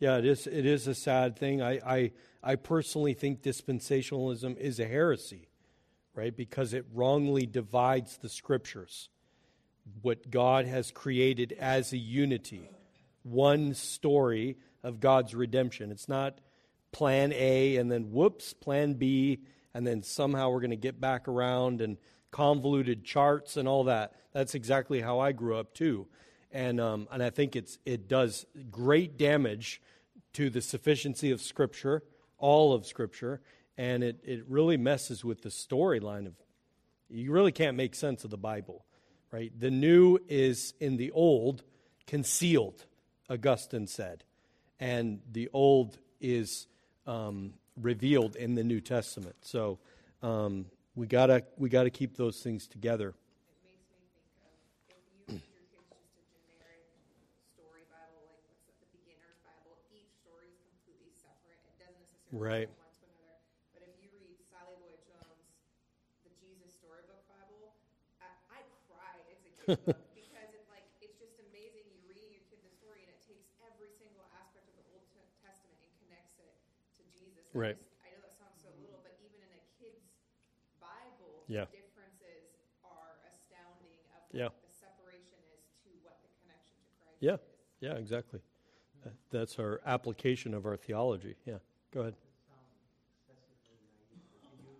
[0.00, 1.62] Yeah, it is it is a sad thing.
[1.62, 2.10] I, I
[2.42, 5.48] I personally think dispensationalism is a heresy,
[6.14, 6.36] right?
[6.36, 9.10] Because it wrongly divides the scriptures.
[10.00, 12.68] What God has created as a unity.
[13.22, 15.92] One story of God's redemption.
[15.92, 16.40] It's not
[16.90, 19.40] plan A and then whoops, plan B,
[19.72, 21.96] and then somehow we're going to get back around and
[22.32, 24.14] convoluted charts and all that.
[24.32, 26.08] That's exactly how I grew up too.
[26.50, 29.80] And, um, and I think it's, it does great damage
[30.32, 32.02] to the sufficiency of Scripture,
[32.38, 33.40] all of Scripture,
[33.78, 36.34] and it, it really messes with the storyline of
[37.08, 38.84] you really can't make sense of the Bible,
[39.30, 39.52] right?
[39.58, 41.62] The new is in the old
[42.06, 42.86] concealed,
[43.28, 44.24] Augustine said,
[44.80, 46.66] and the old is
[47.06, 49.36] um, revealed in the New Testament.
[49.42, 49.78] So
[50.22, 53.14] um, we gotta we gotta keep those things together.
[53.48, 54.52] It makes me think of
[54.92, 56.84] if you read your kids just a generic
[57.56, 61.60] story Bible, like what's the, the beginner's Bible, each story is completely separate.
[61.64, 62.68] It doesn't necessarily Right.
[62.76, 63.40] one to another.
[63.72, 65.48] But if you read Sally Lloyd Jones,
[66.28, 67.72] the Jesus Storybook Bible,
[68.20, 68.58] I, I
[69.32, 71.88] as a kid book because it like it's just amazing.
[72.04, 75.04] Reading your kid the story and it takes every single aspect of the Old
[75.40, 76.52] Testament and connects it
[77.00, 77.48] to Jesus.
[77.52, 77.76] And Right.
[77.76, 80.04] I, just- I know that sounds so little, but even in a kid's
[80.82, 81.64] Bible, Yeah.
[81.66, 84.48] the differences are astounding of what Yeah.
[84.48, 87.34] the separation is to what the connection to Christ Yeah.
[87.34, 87.40] is.
[87.80, 88.40] Yeah, exactly.
[89.02, 91.36] That- That's our application of our theology.
[91.44, 91.58] Yeah,
[91.90, 92.14] go ahead.
[92.46, 92.62] sound
[93.26, 94.78] excessively naive, but can you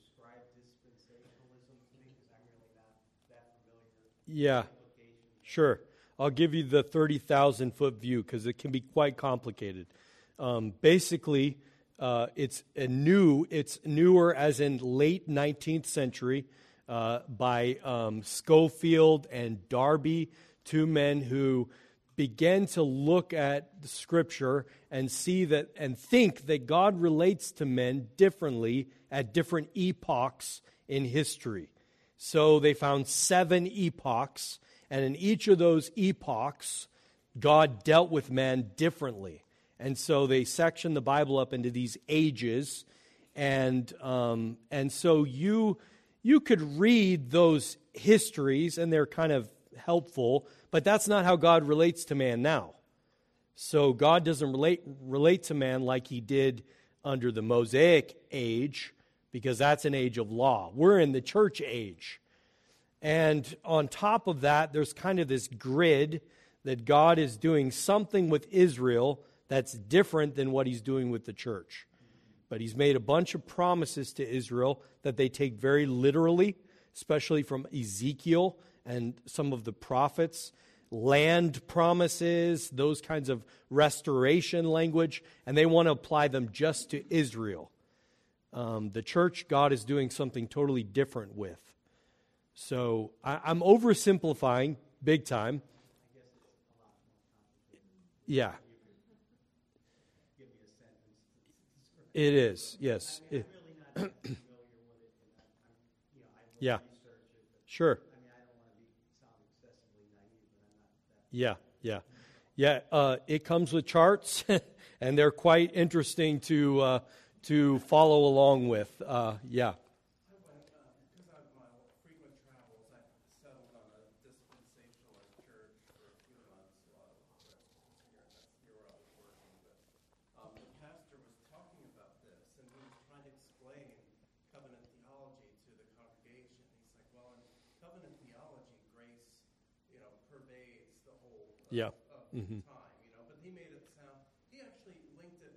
[0.00, 2.16] describe dispensationalism to me?
[2.16, 2.96] Because I'm really not
[3.28, 4.08] that familiar.
[4.26, 4.66] Yeah.
[5.42, 5.80] Sure.
[6.18, 9.86] I'll give you the 30,000 foot view because it can be quite complicated.
[10.38, 11.58] Um, basically,
[11.98, 16.44] uh, it's new, it's newer as in late 19th century
[16.88, 20.30] uh, by um, Scofield and Darby,
[20.64, 21.68] two men who
[22.16, 27.64] began to look at the scripture and see that and think that God relates to
[27.64, 31.68] men differently at different epochs in history.
[32.16, 34.58] So they found seven epochs,
[34.90, 36.88] and in each of those epochs,
[37.38, 39.43] God dealt with man differently.
[39.78, 42.84] And so they section the Bible up into these ages,
[43.34, 45.78] and um, and so you
[46.22, 51.66] you could read those histories, and they're kind of helpful, but that's not how God
[51.66, 52.74] relates to man now.
[53.56, 56.64] So God doesn't relate relate to man like he did
[57.04, 58.94] under the Mosaic age
[59.30, 60.70] because that's an age of law.
[60.74, 62.20] We're in the church age.
[63.02, 66.22] And on top of that, there's kind of this grid
[66.64, 71.32] that God is doing something with Israel that's different than what he's doing with the
[71.32, 71.86] church.
[72.48, 76.56] But he's made a bunch of promises to Israel that they take very literally,
[76.94, 80.52] especially from Ezekiel and some of the prophets.
[80.90, 87.04] Land promises, those kinds of restoration language, and they want to apply them just to
[87.12, 87.70] Israel.
[88.52, 91.58] Um, the church, God is doing something totally different with.
[92.54, 95.62] So I, I'm oversimplifying big time.
[98.26, 98.52] Yeah.
[102.14, 103.20] It is, yes.
[103.30, 103.46] It-
[106.60, 106.78] yeah.
[107.66, 107.98] Sure.
[111.32, 112.00] Yeah, yeah.
[112.56, 114.44] Yeah, uh, it comes with charts,
[115.00, 116.98] and they're quite interesting to, uh,
[117.44, 119.02] to follow along with.
[119.04, 119.72] Uh, yeah.
[121.18, 121.66] Because of my
[122.06, 123.02] frequent travels, I
[123.42, 127.66] settled on a dispensationalist church for a few months while I was here.
[128.14, 129.58] That's here where I was working.
[129.66, 129.82] But
[130.38, 133.90] um, the pastor was talking about this, and he was trying to explain
[134.54, 136.54] covenant theology to the congregation.
[136.70, 137.42] He's like, well, in
[137.82, 139.26] covenant theology, grace,
[139.90, 141.90] you know, pervades the whole uh, Yeah.
[142.30, 142.62] of Mhm.
[142.62, 143.22] time, you know.
[143.26, 144.22] But he made it sound.
[144.50, 145.56] He actually linked it.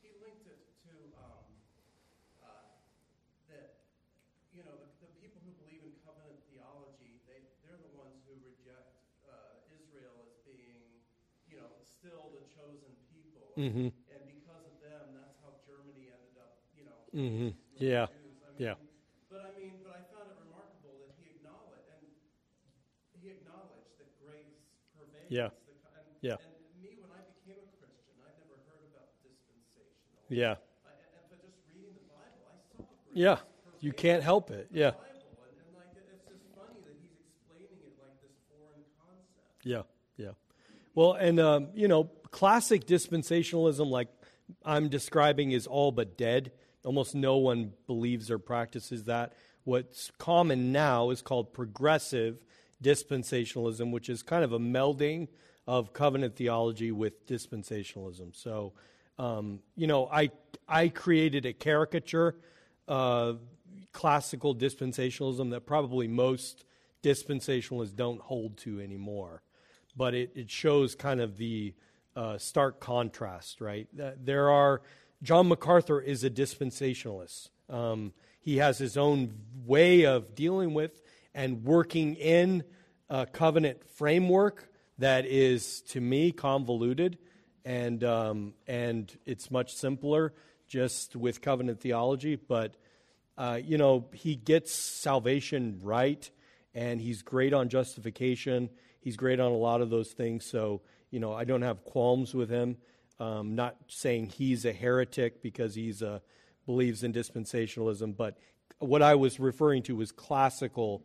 [0.00, 1.62] He linked it to um,
[2.40, 2.72] uh,
[3.46, 3.70] that
[4.50, 8.34] you know, the, the people who believe in covenant theology, they, they're the ones who
[8.38, 8.94] reject
[9.24, 11.02] uh, Israel as being,
[11.46, 13.56] you know, still the chosen people.
[13.56, 17.48] hmm And because of them, that's how Germany ended up, you know, hmm
[17.78, 18.06] Yeah.
[18.06, 18.74] I mean, Yeah.
[19.28, 22.14] But I mean, but I found it remarkable that he acknowledged,
[23.12, 24.62] and he acknowledged that grace
[25.28, 25.44] pervades Yeah.
[25.44, 26.36] and, Yeah.
[26.38, 30.26] and me, when I became a Christian, I'd never heard about dispensational.
[30.30, 30.54] Yeah.
[30.54, 33.38] I, and, but just reading the Bible, I saw Yeah.
[33.80, 34.68] You can't help it.
[34.72, 34.90] Yeah.
[34.92, 39.66] Bible, and like it's just funny that he's explaining it like this foreign concept.
[39.66, 39.82] Yeah,
[40.16, 40.32] yeah.
[40.94, 44.08] Well, and um, you know, classic dispensationalism, like
[44.64, 46.52] I'm describing, is all but dead.
[46.84, 49.34] Almost no one believes or practices that.
[49.64, 52.38] What's common now is called progressive
[52.82, 55.28] dispensationalism, which is kind of a melding
[55.66, 58.34] of covenant theology with dispensationalism.
[58.34, 58.72] So,
[59.18, 60.30] um, you know, I
[60.68, 62.36] I created a caricature,
[62.86, 63.34] uh,
[63.92, 66.64] classical dispensationalism that probably most
[67.02, 69.42] dispensationalists don't hold to anymore
[69.96, 71.74] but it, it shows kind of the
[72.14, 73.88] uh, stark contrast, right?
[73.92, 74.82] There are,
[75.22, 77.48] John MacArthur is a dispensationalist.
[77.68, 81.02] Um, he has his own way of dealing with
[81.36, 82.64] and working in
[83.10, 84.68] a covenant framework
[84.98, 87.18] that is, to me, convoluted,
[87.64, 90.32] and um, and it's much simpler
[90.66, 92.36] just with covenant theology.
[92.36, 92.76] But
[93.36, 96.28] uh, you know, he gets salvation right,
[96.74, 98.70] and he's great on justification.
[98.98, 100.46] He's great on a lot of those things.
[100.46, 100.80] So,
[101.10, 102.78] you know, I don't have qualms with him.
[103.20, 106.20] Um, not saying he's a heretic because he's uh,
[106.64, 108.38] believes in dispensationalism, but
[108.78, 111.04] what I was referring to was classical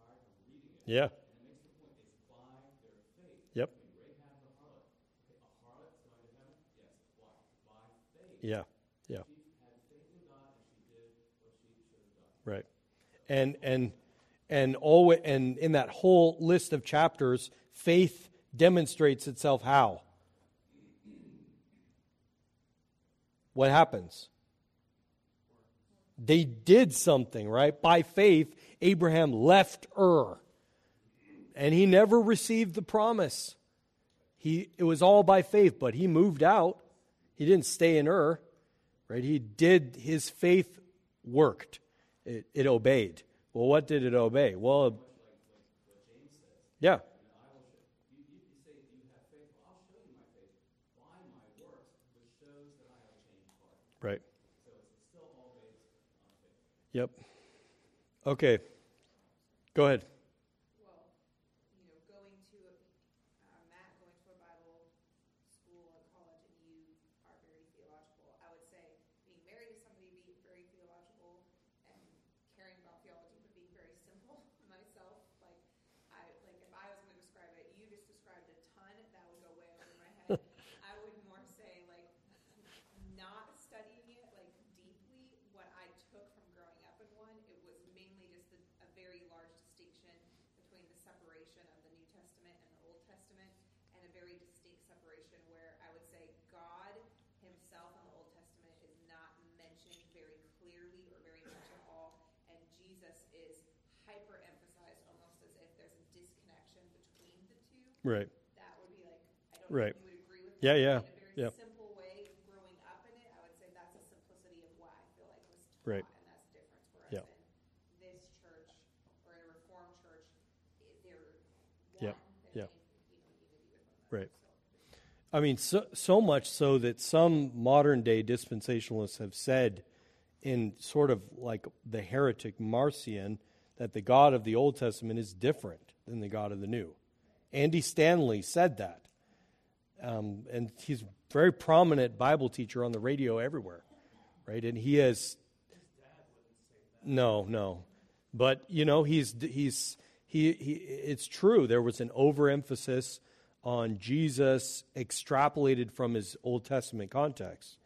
[0.00, 0.18] heaven?
[0.84, 1.10] Yes.
[2.28, 2.36] Why?
[2.82, 2.88] By
[8.10, 8.40] faith.
[8.42, 8.62] Yeah.
[9.08, 9.22] Yeah.
[9.26, 11.10] She had faith in God and she did
[11.42, 12.54] what she should have done.
[12.54, 12.66] Right.
[13.28, 13.92] And and
[14.50, 20.02] and always and in that whole list of chapters, faith demonstrates itself how?
[23.54, 24.28] What happens?
[26.18, 27.80] They did something, right?
[27.80, 30.38] By faith, Abraham left Ur.
[31.54, 33.56] And he never received the promise.
[34.36, 36.78] He it was all by faith, but he moved out.
[37.34, 38.38] He didn't stay in Ur
[39.10, 39.24] right?
[39.24, 40.78] He did, his faith
[41.24, 41.80] worked,
[42.24, 43.22] it, it obeyed.
[43.52, 44.54] Well, what did it obey?
[44.54, 45.00] Well,
[46.78, 47.02] yeah, You, Yep.
[48.62, 48.70] Okay.
[48.70, 49.50] Go you have faith.
[49.50, 50.54] Well, I'll show you my faith
[50.96, 53.76] by my works, which shows that I have a changed heart.
[54.00, 54.22] right.
[54.64, 55.90] So it's still all based
[56.22, 56.62] on faith.
[56.94, 57.10] Yep.
[58.26, 58.56] Okay.
[59.74, 60.06] Go ahead.
[60.78, 61.10] well,
[61.74, 62.80] you know, going to, a-
[63.50, 64.86] uh, Matt, going to a Bible
[65.50, 66.86] school and college, and you
[67.26, 68.94] are very theological, I would say
[69.26, 71.42] being married to somebody, being very theological
[71.90, 71.98] and
[72.58, 75.58] caring about theology, but being very simple myself, like,
[76.10, 79.40] I, like, if I was gonna describe it, you just described a ton, that would
[79.42, 80.38] go way over my head.
[80.84, 82.10] I would more say, like,
[83.18, 87.78] not studying it, like, deeply, what I took from growing up in one, it was
[87.94, 90.14] mainly just a, a very large distinction
[90.58, 93.50] between the separation of the New Testament and the Old Testament,
[93.94, 96.94] and a very distinct separation where I would say God
[97.42, 102.22] himself in the Old Testament is not mentioned very clearly or very much at all,
[102.48, 103.66] and Jesus is
[104.06, 107.89] hyper emphasized almost as if there's a disconnection between the two.
[108.02, 108.28] Right.
[108.56, 109.20] That would be like,
[109.52, 109.92] I don't Right.
[109.94, 110.80] know if you would agree with Yeah, that.
[110.80, 111.50] yeah, very yeah.
[111.52, 115.04] simple way, growing up in it, I would say that's a simplicity of what I
[115.16, 116.04] feel like was taught, Right.
[116.08, 117.12] and that's the difference.
[117.12, 117.24] Yeah.
[117.28, 118.70] Whereas in this church
[119.28, 120.28] or in a Reformed church,
[120.80, 121.28] i- they're
[122.00, 122.24] Yeah, one.
[122.56, 122.66] yeah.
[122.72, 124.24] they, you know, unity with one another.
[124.24, 124.30] Right.
[124.32, 124.48] So,
[125.32, 129.84] I mean, so, so much so that some modern day dispensationalists have said,
[130.42, 133.38] in sort of like the heretic Marcion,
[133.76, 136.96] that the God of the Old Testament is different than the God of the New.
[137.52, 139.00] Andy Stanley said that.
[140.02, 143.84] Um, and he's a very prominent Bible teacher on the radio everywhere,
[144.46, 144.64] right?
[144.64, 145.36] And he has.
[147.04, 147.84] No, no.
[148.32, 149.96] But, you know, he's, he's,
[150.26, 151.66] he, he, it's true.
[151.66, 153.20] There was an overemphasis
[153.64, 157.76] on Jesus extrapolated from his Old Testament context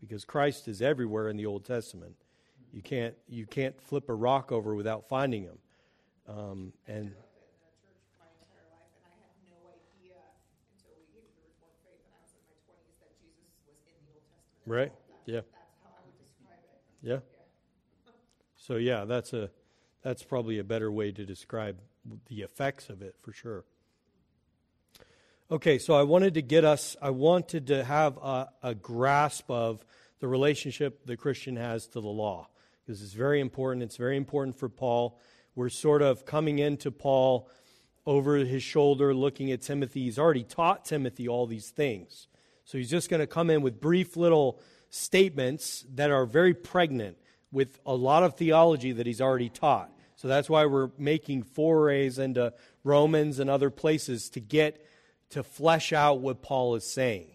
[0.00, 2.16] because Christ is everywhere in the Old Testament.
[2.72, 5.58] You can't, you can't flip a rock over without finding him.
[6.28, 9.58] Um, and I grew up in the church my entire life, and I had no
[9.70, 10.18] idea
[10.74, 13.54] until we came to the Reformed faith when I was in my twenties that Jesus
[13.64, 14.53] was in the Old Testament.
[14.66, 14.92] Right.
[15.26, 15.40] Yeah.
[17.02, 17.18] Yeah.
[18.56, 19.50] So yeah, that's a
[20.02, 21.78] that's probably a better way to describe
[22.28, 23.64] the effects of it for sure.
[25.50, 29.84] Okay, so I wanted to get us I wanted to have a, a grasp of
[30.20, 32.48] the relationship the Christian has to the law
[32.80, 33.82] because it's very important.
[33.82, 35.18] It's very important for Paul.
[35.54, 37.50] We're sort of coming into Paul
[38.06, 40.04] over his shoulder looking at Timothy.
[40.04, 42.28] He's already taught Timothy all these things.
[42.64, 44.60] So he's just going to come in with brief little
[44.90, 47.18] statements that are very pregnant
[47.52, 49.90] with a lot of theology that he's already taught.
[50.16, 52.52] So that's why we're making forays into
[52.82, 54.84] Romans and other places to get
[55.30, 57.28] to flesh out what Paul is saying.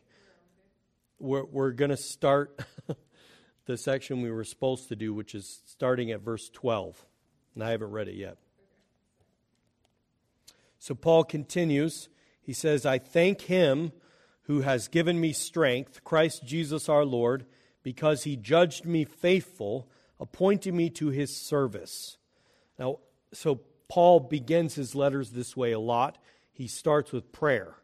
[1.19, 2.59] We're, we're going to start
[3.65, 7.05] the section we were supposed to do, which is starting at verse 12.
[7.55, 8.37] And I haven't read it yet.
[10.79, 12.09] So Paul continues.
[12.41, 13.91] He says, I thank him
[14.49, 17.45] who has given me strength, Christ Jesus our Lord,
[17.83, 19.87] because he judged me faithful,
[20.19, 22.17] appointing me to his service.
[22.79, 22.97] Now,
[23.31, 26.17] so Paul begins his letters this way a lot.
[26.51, 27.75] He starts with prayer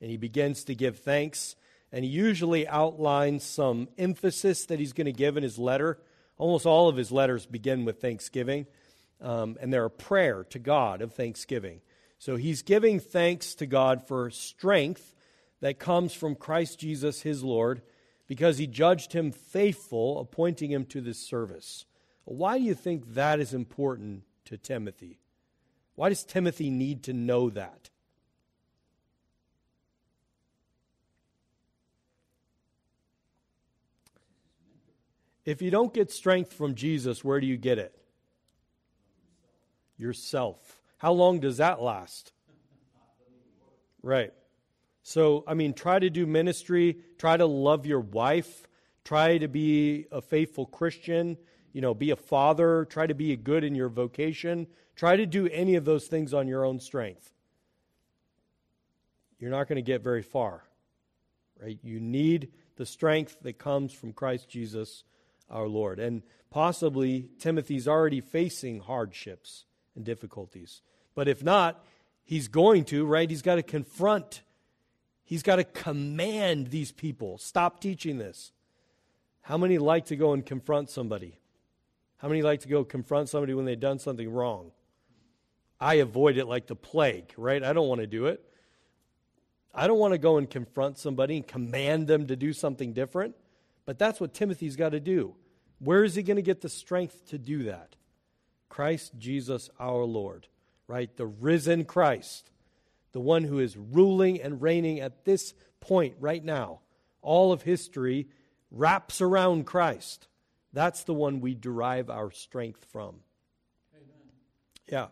[0.00, 1.56] and he begins to give thanks.
[1.92, 5.98] And he usually outlines some emphasis that he's going to give in his letter.
[6.38, 8.66] Almost all of his letters begin with thanksgiving,
[9.20, 11.82] um, and they're a prayer to God of thanksgiving.
[12.18, 15.14] So he's giving thanks to God for strength
[15.64, 17.80] that comes from Christ Jesus, his Lord,
[18.26, 21.86] because he judged him faithful, appointing him to this service.
[22.26, 25.20] Why do you think that is important to Timothy?
[25.94, 27.88] Why does Timothy need to know that?
[35.46, 37.98] If you don't get strength from Jesus, where do you get it?
[39.96, 40.82] Yourself.
[40.98, 42.32] How long does that last?
[44.02, 44.34] Right.
[45.04, 48.66] So, I mean, try to do ministry, try to love your wife,
[49.04, 51.36] try to be a faithful Christian,
[51.72, 55.46] you know, be a father, try to be good in your vocation, try to do
[55.48, 57.32] any of those things on your own strength.
[59.38, 60.64] You're not going to get very far.
[61.62, 61.78] Right?
[61.82, 65.04] You need the strength that comes from Christ Jesus
[65.50, 65.98] our Lord.
[66.00, 70.80] And possibly Timothy's already facing hardships and difficulties.
[71.14, 71.84] But if not,
[72.24, 73.28] he's going to, right?
[73.28, 74.40] He's got to confront,
[75.24, 78.52] he's got to command these people stop teaching this.
[79.42, 81.38] How many like to go and confront somebody?
[82.18, 84.70] How many like to go confront somebody when they've done something wrong?
[85.80, 87.62] I avoid it like the plague, right?
[87.62, 88.42] I don't want to do it.
[89.74, 93.34] I don't want to go and confront somebody and command them to do something different.
[93.84, 95.34] But that's what Timothy's got to do.
[95.78, 97.96] Where is he going to get the strength to do that?
[98.68, 100.46] Christ Jesus our Lord,
[100.88, 101.14] right?
[101.16, 102.50] The risen Christ,
[103.14, 106.80] the one who is ruling and reigning at this point right now.
[107.22, 108.28] All of history
[108.70, 110.26] wraps around Christ.
[110.72, 113.20] That's the one we derive our strength from.
[114.88, 115.06] Yeah.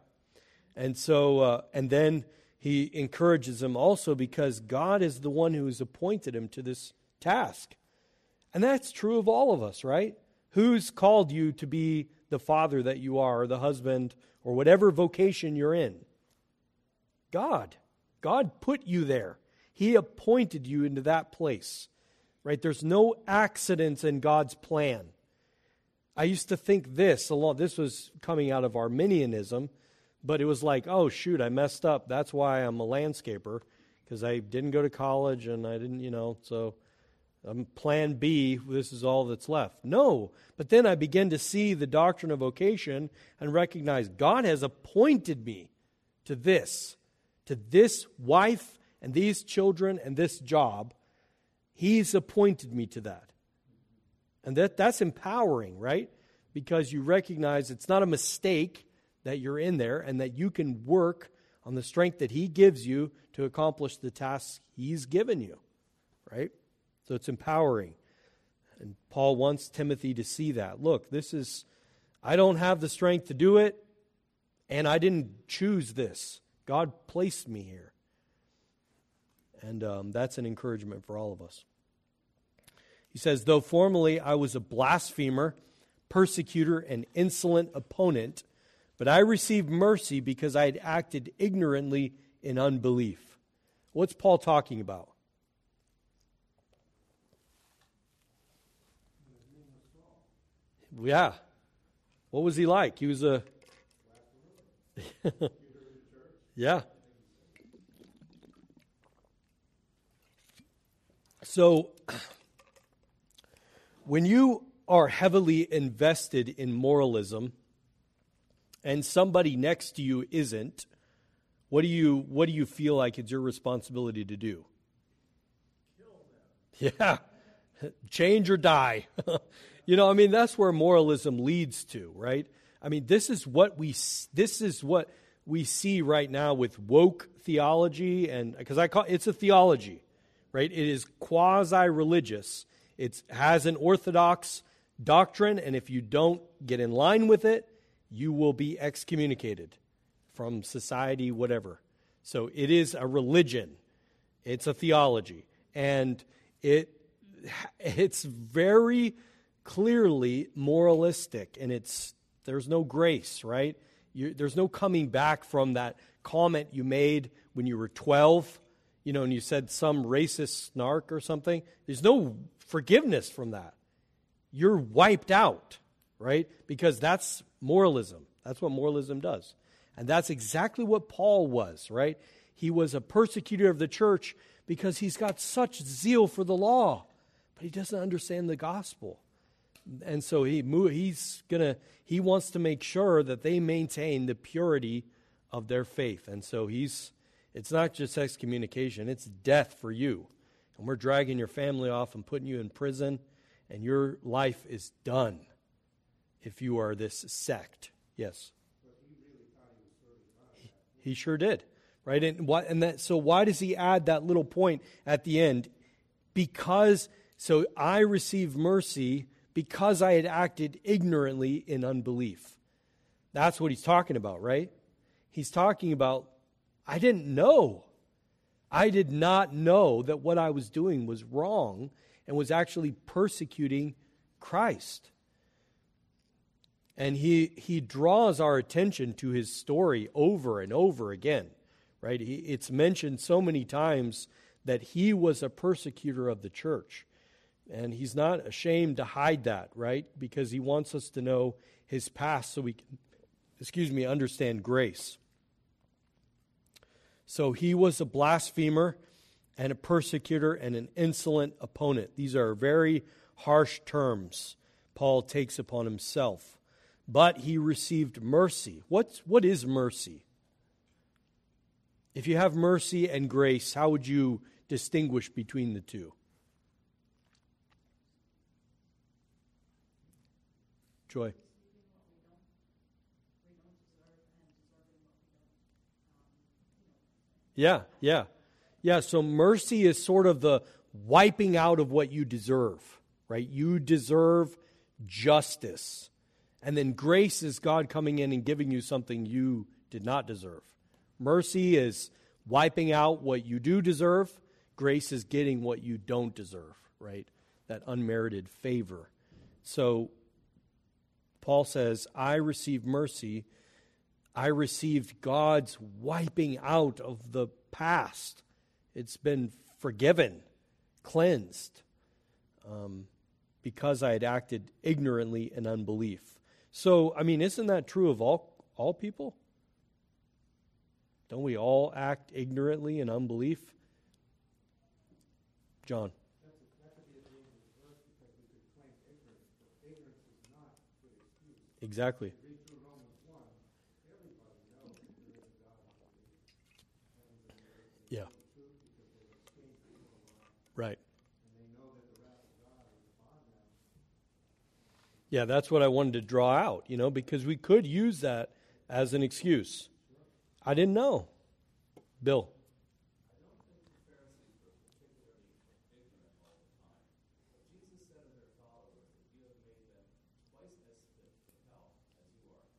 [0.76, 2.24] And so, uh, and then
[2.58, 6.92] he encourages him also because God is the one who has appointed him to this
[7.20, 7.76] task.
[8.52, 10.18] And that's true of all of us, right?
[10.50, 14.90] Who's called you to be the father that you are, or the husband, or whatever
[14.90, 16.04] vocation you're in?
[17.30, 17.76] God.
[18.22, 19.38] God put you there.
[19.74, 21.88] He appointed you into that place,
[22.44, 22.60] right?
[22.60, 25.08] There's no accidents in God's plan.
[26.16, 27.58] I used to think this a lot.
[27.58, 29.70] This was coming out of Arminianism,
[30.24, 32.08] but it was like, oh shoot, I messed up.
[32.08, 33.60] That's why I'm a landscaper
[34.04, 36.74] because I didn't go to college and I didn't, you know, so
[37.44, 39.76] I'm plan B, this is all that's left.
[39.82, 40.32] No.
[40.56, 43.10] But then I began to see the doctrine of vocation
[43.40, 45.70] and recognize God has appointed me
[46.26, 46.96] to this,
[47.46, 50.94] to this wife and these children and this job.
[51.74, 53.30] He's appointed me to that.
[54.44, 56.10] And that, that's empowering, right?
[56.52, 58.86] Because you recognize it's not a mistake
[59.24, 61.30] that you're in there and that you can work
[61.64, 65.58] on the strength that He gives you to accomplish the tasks He's given you,
[66.30, 66.50] right?
[67.06, 67.94] So it's empowering.
[68.80, 70.82] And Paul wants Timothy to see that.
[70.82, 71.64] Look, this is,
[72.22, 73.76] I don't have the strength to do it,
[74.68, 76.40] and I didn't choose this.
[76.66, 77.92] God placed me here.
[79.60, 81.64] And um, that's an encouragement for all of us.
[83.10, 85.54] He says, Though formerly I was a blasphemer,
[86.08, 88.42] persecutor, and insolent opponent,
[88.98, 93.38] but I received mercy because I had acted ignorantly in unbelief.
[93.92, 95.10] What's Paul talking about?
[101.00, 101.32] Yeah.
[102.30, 102.98] What was he like?
[102.98, 103.42] He was a.
[106.54, 106.82] yeah.
[111.44, 111.90] So,
[114.04, 117.52] when you are heavily invested in moralism
[118.84, 120.86] and somebody next to you isn't,
[121.68, 124.64] what do you, what do you feel like it's your responsibility to do?
[126.78, 127.18] Yeah.
[128.10, 129.06] Change or die.
[129.84, 132.46] You know, I mean, that's where moralism leads to, right?
[132.80, 133.94] I mean, this is what we
[134.32, 135.10] this is what
[135.46, 140.02] we see right now with woke theology, and because I call it's a theology,
[140.52, 140.70] right?
[140.70, 142.66] It is quasi religious.
[142.98, 144.62] It has an orthodox
[145.02, 147.68] doctrine, and if you don't get in line with it,
[148.10, 149.76] you will be excommunicated
[150.34, 151.80] from society, whatever.
[152.22, 153.72] So it is a religion.
[154.44, 156.22] It's a theology, and
[156.62, 156.90] it
[157.80, 159.14] it's very
[159.64, 162.14] clearly moralistic and it's
[162.44, 163.76] there's no grace, right?
[164.14, 168.60] You, there's no coming back from that comment you made when you were 12,
[169.04, 171.62] you know, and you said some racist snark or something.
[171.86, 173.74] There's no forgiveness from that.
[174.52, 175.78] You're wiped out,
[176.18, 176.48] right?
[176.66, 178.26] Because that's moralism.
[178.44, 179.54] That's what moralism does.
[179.96, 182.18] And that's exactly what Paul was, right?
[182.54, 184.36] He was a persecutor of the church
[184.66, 187.06] because he's got such zeal for the law,
[187.54, 189.21] but he doesn't understand the gospel
[190.04, 195.04] and so he he's gonna he wants to make sure that they maintain the purity
[195.50, 196.28] of their faith.
[196.28, 197.12] And so he's
[197.54, 200.26] it's not just excommunication it's death for you.
[200.78, 203.18] And we're dragging your family off and putting you in prison
[203.70, 205.40] and your life is done
[206.42, 207.90] if you are this sect.
[208.16, 208.52] Yes?
[210.56, 211.64] He, he sure did.
[212.04, 212.22] Right?
[212.22, 215.68] And what and that so why does he add that little point at the end?
[216.34, 222.56] Because so i receive mercy because I had acted ignorantly in unbelief.
[223.32, 224.70] That's what he's talking about, right?
[225.30, 226.28] He's talking about,
[226.86, 227.84] I didn't know.
[228.70, 231.90] I did not know that what I was doing was wrong
[232.26, 233.94] and was actually persecuting
[234.40, 235.10] Christ.
[236.96, 241.48] And he, he draws our attention to his story over and over again,
[242.00, 242.20] right?
[242.20, 244.28] He, it's mentioned so many times
[244.64, 247.06] that he was a persecutor of the church.
[247.70, 250.06] And he's not ashamed to hide that, right?
[250.18, 251.56] Because he wants us to know
[251.86, 252.98] his past so we can,
[253.60, 255.18] excuse me, understand grace.
[257.26, 258.96] So he was a blasphemer
[259.56, 262.10] and a persecutor and an insolent opponent.
[262.16, 263.04] These are very
[263.36, 264.56] harsh terms
[264.94, 266.58] Paul takes upon himself.
[267.08, 268.82] But he received mercy.
[268.88, 270.24] What's, what is mercy?
[272.14, 276.12] If you have mercy and grace, how would you distinguish between the two?
[281.12, 281.34] Joy.
[287.54, 288.24] Yeah, yeah.
[288.80, 290.62] Yeah, so mercy is sort of the
[290.94, 292.80] wiping out of what you deserve,
[293.28, 293.46] right?
[293.46, 294.56] You deserve
[295.04, 296.08] justice.
[296.62, 300.62] And then grace is God coming in and giving you something you did not deserve.
[301.18, 302.10] Mercy is
[302.48, 304.32] wiping out what you do deserve.
[304.76, 307.28] Grace is getting what you don't deserve, right?
[307.66, 309.10] That unmerited favor.
[309.62, 310.10] So
[311.42, 313.44] Paul says, I received mercy.
[314.34, 318.42] I received God's wiping out of the past.
[318.94, 320.40] It's been forgiven,
[321.02, 321.82] cleansed,
[322.70, 323.06] um,
[323.60, 326.22] because I had acted ignorantly in unbelief.
[326.70, 329.34] So, I mean, isn't that true of all, all people?
[331.28, 333.58] Don't we all act ignorantly in unbelief?
[335.86, 336.12] John.
[341.82, 342.32] Exactly.
[348.08, 348.22] Yeah.
[350.76, 350.98] Right.
[355.28, 358.50] Yeah, that's what I wanted to draw out, you know, because we could use that
[358.88, 359.88] as an excuse.
[360.64, 361.28] I didn't know.
[362.22, 362.51] Bill.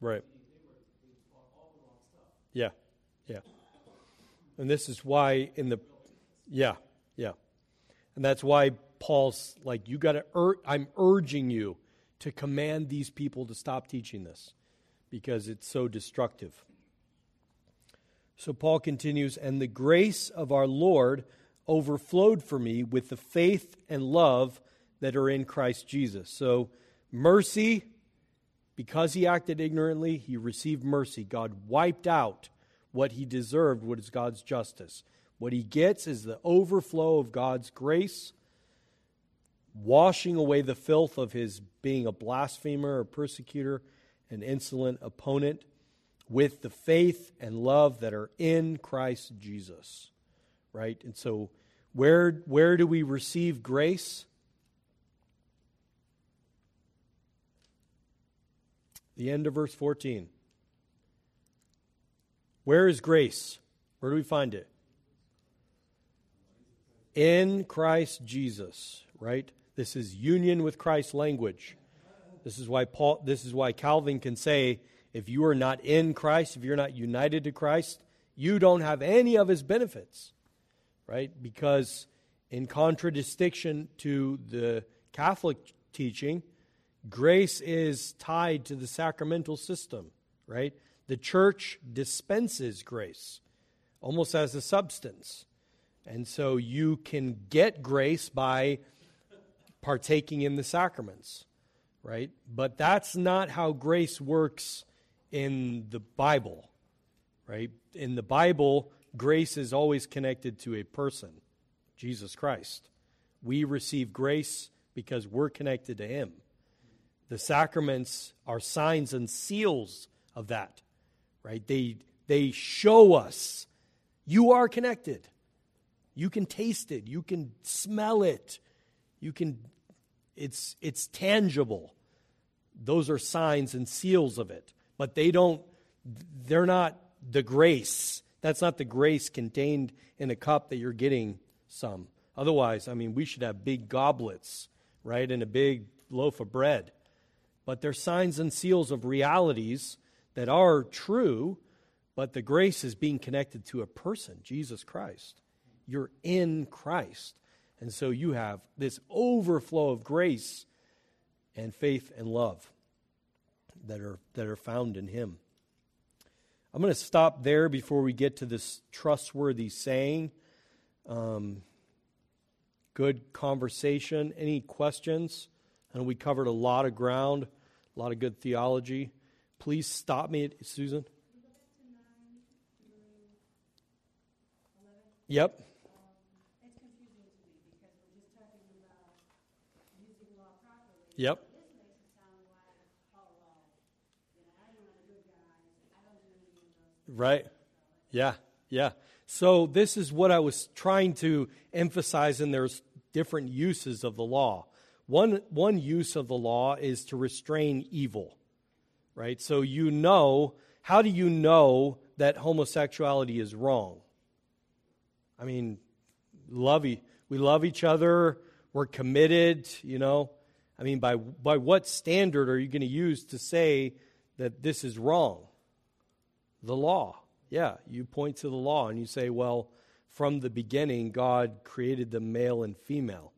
[0.03, 0.23] Right.
[2.51, 2.71] Yeah,
[3.25, 3.39] yeah.
[4.57, 5.79] And this is why in the,
[6.49, 6.73] yeah,
[7.15, 7.31] yeah.
[8.17, 11.77] And that's why Paul's like, you got to, ur- I'm urging you
[12.19, 14.51] to command these people to stop teaching this
[15.09, 16.65] because it's so destructive.
[18.35, 21.23] So Paul continues, and the grace of our Lord
[21.65, 24.59] overflowed for me with the faith and love
[24.99, 26.29] that are in Christ Jesus.
[26.29, 26.71] So
[27.09, 27.85] mercy
[28.75, 31.23] because he acted ignorantly, he received mercy.
[31.23, 32.49] God wiped out
[32.91, 35.03] what he deserved, what is God's justice.
[35.37, 38.33] What he gets is the overflow of God's grace,
[39.73, 43.81] washing away the filth of his being a blasphemer, a persecutor,
[44.29, 45.63] an insolent opponent,
[46.29, 50.09] with the faith and love that are in Christ Jesus.
[50.71, 50.99] Right?
[51.03, 51.49] And so,
[51.93, 54.25] where, where do we receive grace?
[59.15, 60.29] The end of verse 14.
[62.63, 63.59] Where is grace?
[63.99, 64.67] Where do we find it?
[67.15, 69.51] In Christ Jesus, right?
[69.75, 71.77] This is union with Christ language.
[72.43, 74.81] This is why Paul this is why Calvin can say
[75.13, 78.01] if you are not in Christ, if you're not united to Christ,
[78.35, 80.33] you don't have any of his benefits.
[81.07, 81.31] Right?
[81.41, 82.07] Because
[82.49, 85.57] in contradistinction to the Catholic
[85.91, 86.43] teaching,
[87.09, 90.11] Grace is tied to the sacramental system,
[90.47, 90.73] right?
[91.07, 93.41] The church dispenses grace
[93.99, 95.45] almost as a substance.
[96.05, 98.79] And so you can get grace by
[99.81, 101.45] partaking in the sacraments,
[102.03, 102.29] right?
[102.53, 104.83] But that's not how grace works
[105.31, 106.69] in the Bible,
[107.47, 107.71] right?
[107.93, 111.31] In the Bible, grace is always connected to a person,
[111.95, 112.89] Jesus Christ.
[113.41, 116.33] We receive grace because we're connected to him.
[117.29, 120.81] The sacraments are signs and seals of that,
[121.41, 121.65] right?
[121.65, 121.97] They,
[122.27, 123.67] they show us
[124.25, 125.27] you are connected.
[126.15, 128.59] You can taste it, you can smell it,
[129.19, 129.57] you can,
[130.35, 131.93] it's, it's tangible.
[132.81, 135.61] Those are signs and seals of it, but they don't,
[136.45, 138.21] they're not the grace.
[138.41, 142.07] That's not the grace contained in a cup that you're getting some.
[142.37, 144.67] Otherwise, I mean, we should have big goblets,
[145.03, 146.91] right, and a big loaf of bread
[147.65, 149.97] but they're signs and seals of realities
[150.35, 151.57] that are true,
[152.15, 155.41] but the grace is being connected to a person, Jesus Christ.
[155.85, 157.35] You're in Christ.
[157.79, 160.65] And so you have this overflow of grace
[161.55, 162.71] and faith and love
[163.87, 165.37] that are, that are found in Him.
[166.73, 170.31] I'm going to stop there before we get to this trustworthy saying.
[171.07, 171.61] Um,
[172.93, 174.33] good conversation.
[174.37, 175.49] Any questions?
[175.93, 177.47] And we covered a lot of ground,
[177.95, 179.11] a lot of good theology.
[179.59, 181.05] Please stop me, Susan.
[185.27, 185.61] Yep.
[191.15, 191.39] Yep.
[197.07, 197.45] Right.
[198.11, 198.33] Yeah.
[198.69, 198.91] Yeah.
[199.25, 202.81] So this is what I was trying to emphasize, and there's
[203.13, 204.65] different uses of the law.
[205.13, 208.35] One, one use of the law is to restrain evil,
[209.13, 209.39] right?
[209.39, 214.01] So you know, how do you know that homosexuality is wrong?
[215.39, 215.77] I mean,
[216.49, 218.39] love we love each other,
[218.73, 220.31] we're committed, you know.
[220.79, 223.93] I mean, by, by what standard are you going to use to say
[224.39, 225.43] that this is wrong?
[226.63, 227.19] The law.
[227.51, 229.69] Yeah, you point to the law and you say, well,
[230.09, 233.32] from the beginning, God created the male and female.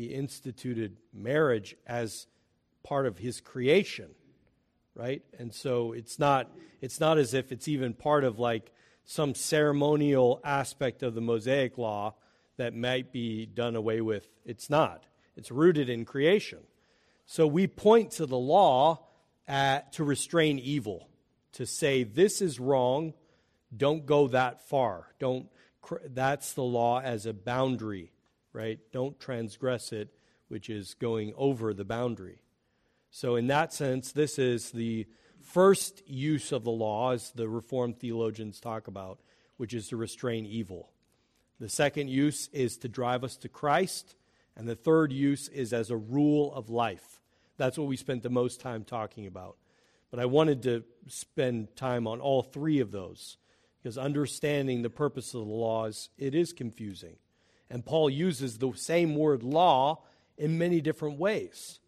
[0.00, 2.26] He instituted marriage as
[2.82, 4.08] part of his creation,
[4.94, 5.22] right?
[5.38, 8.72] And so it's not, it's not as if it's even part of like
[9.04, 12.14] some ceremonial aspect of the Mosaic law
[12.56, 14.26] that might be done away with.
[14.46, 15.04] It's not.
[15.36, 16.60] It's rooted in creation.
[17.26, 19.04] So we point to the law
[19.46, 21.10] at, to restrain evil,
[21.52, 23.12] to say this is wrong,
[23.76, 25.08] don't go that far.
[25.18, 25.50] Don't
[26.06, 28.12] that's the law as a boundary,
[28.52, 28.78] right?
[28.92, 30.08] Don't transgress it,
[30.48, 32.42] which is going over the boundary.
[33.10, 35.06] So in that sense, this is the
[35.40, 39.20] first use of the law as the reformed theologians talk about,
[39.56, 40.90] which is to restrain evil.
[41.58, 44.14] The second use is to drive us to Christ,
[44.56, 47.20] and the third use is as a rule of life.
[47.56, 49.56] That's what we spent the most time talking about.
[50.10, 53.36] But I wanted to spend time on all three of those
[53.82, 57.16] because understanding the purpose of the laws, it is confusing.
[57.70, 60.02] And Paul uses the same word law
[60.36, 61.78] in many different ways.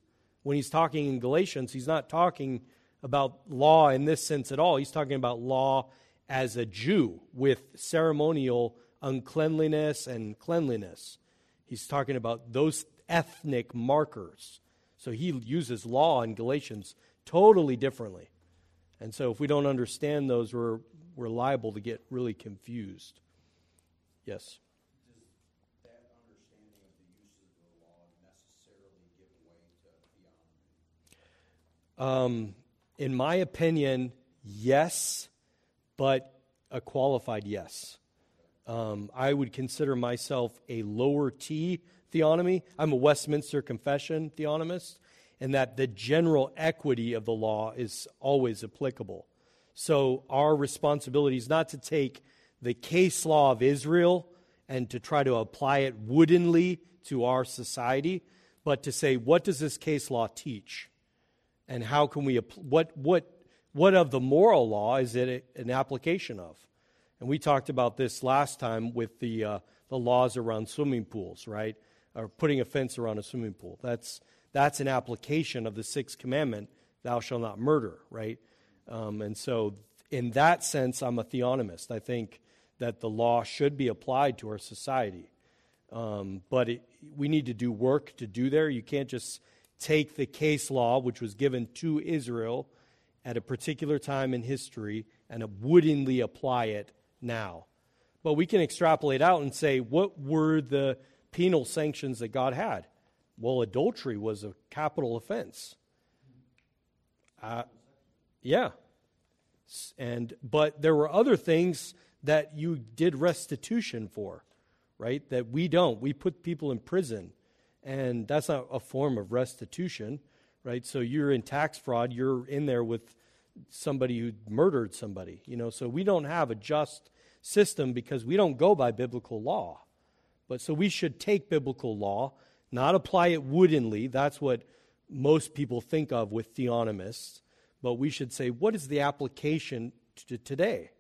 [0.43, 2.62] When he's talking in Galatians, he's not talking
[3.03, 4.76] about law in this sense at all.
[4.76, 5.91] He's talking about law
[6.28, 11.18] as a Jew with ceremonial uncleanliness and cleanliness.
[11.66, 14.61] He's talking about those ethnic markers.
[14.97, 16.95] So he uses law in Galatians
[17.26, 18.30] totally differently.
[19.01, 20.78] And so if we don't understand those, we're
[21.16, 23.20] we're liable to get really confused.
[24.24, 24.59] Yes?
[25.83, 30.62] Does that understanding of the uses of the law necessarily give way to theonomy?
[31.99, 32.55] Um,
[32.99, 34.12] in my opinion,
[34.45, 35.28] yes,
[35.97, 36.34] but
[36.70, 37.99] a qualified yes.
[38.66, 41.80] Um, I would consider myself a lower T
[42.12, 42.62] theonomy.
[42.78, 44.99] I'm a Westminster Confession theonomist,
[45.40, 49.26] and that the general equity of the law is always applicable.
[49.74, 52.22] So our responsibility is not to take
[52.61, 54.28] the case law of Israel
[54.68, 58.22] and to try to apply it woodenly to our society,
[58.64, 60.88] but to say, what does this case law teach?
[61.69, 63.31] And how can we, what, what,
[63.73, 66.57] what of the moral law is it an application of?
[67.21, 69.59] And we talked about this last time with the, uh,
[69.89, 71.77] the laws around swimming pools, right?
[72.15, 73.79] Or putting a fence around a swimming pool.
[73.83, 74.21] That's,
[74.53, 76.69] that's an application of the sixth commandment,
[77.03, 78.39] thou shalt not murder, right?
[78.89, 79.77] Um, and so,
[80.11, 81.91] in that sense, I'm a theonomist.
[81.91, 82.41] I think
[82.79, 85.31] that the law should be applied to our society.
[85.93, 86.83] Um, but it,
[87.17, 88.69] we need to do work to do there.
[88.69, 89.41] You can't just
[89.83, 92.68] take the case law, which was given to Israel
[93.24, 97.66] at a particular time in history, and woodenly apply it now.
[98.22, 100.99] But we can extrapolate out and say, what were the
[101.30, 102.87] penal sanctions that God had?
[103.39, 105.76] Well, adultery was a capital offense.
[107.43, 107.64] Uh,
[108.43, 108.70] yeah.
[109.99, 114.45] And but there were other things that you did restitution for,
[114.99, 115.28] right?
[115.30, 116.01] That we don't.
[116.01, 117.33] We put people in prison,
[117.83, 120.20] and that's not a form of restitution,
[120.64, 120.85] right?
[120.87, 123.14] So you're in tax fraud, you're in there with
[123.68, 125.70] somebody who murdered somebody, you know.
[125.70, 127.11] So we don't have a just
[127.41, 129.80] system because we don't go by biblical law.
[130.49, 132.35] But so we should take biblical law,
[132.70, 134.07] not apply it woodenly.
[134.07, 134.62] That's what
[135.11, 137.43] most people think of with theonomists
[137.83, 139.93] but we should say, what is the application
[140.28, 140.93] to today?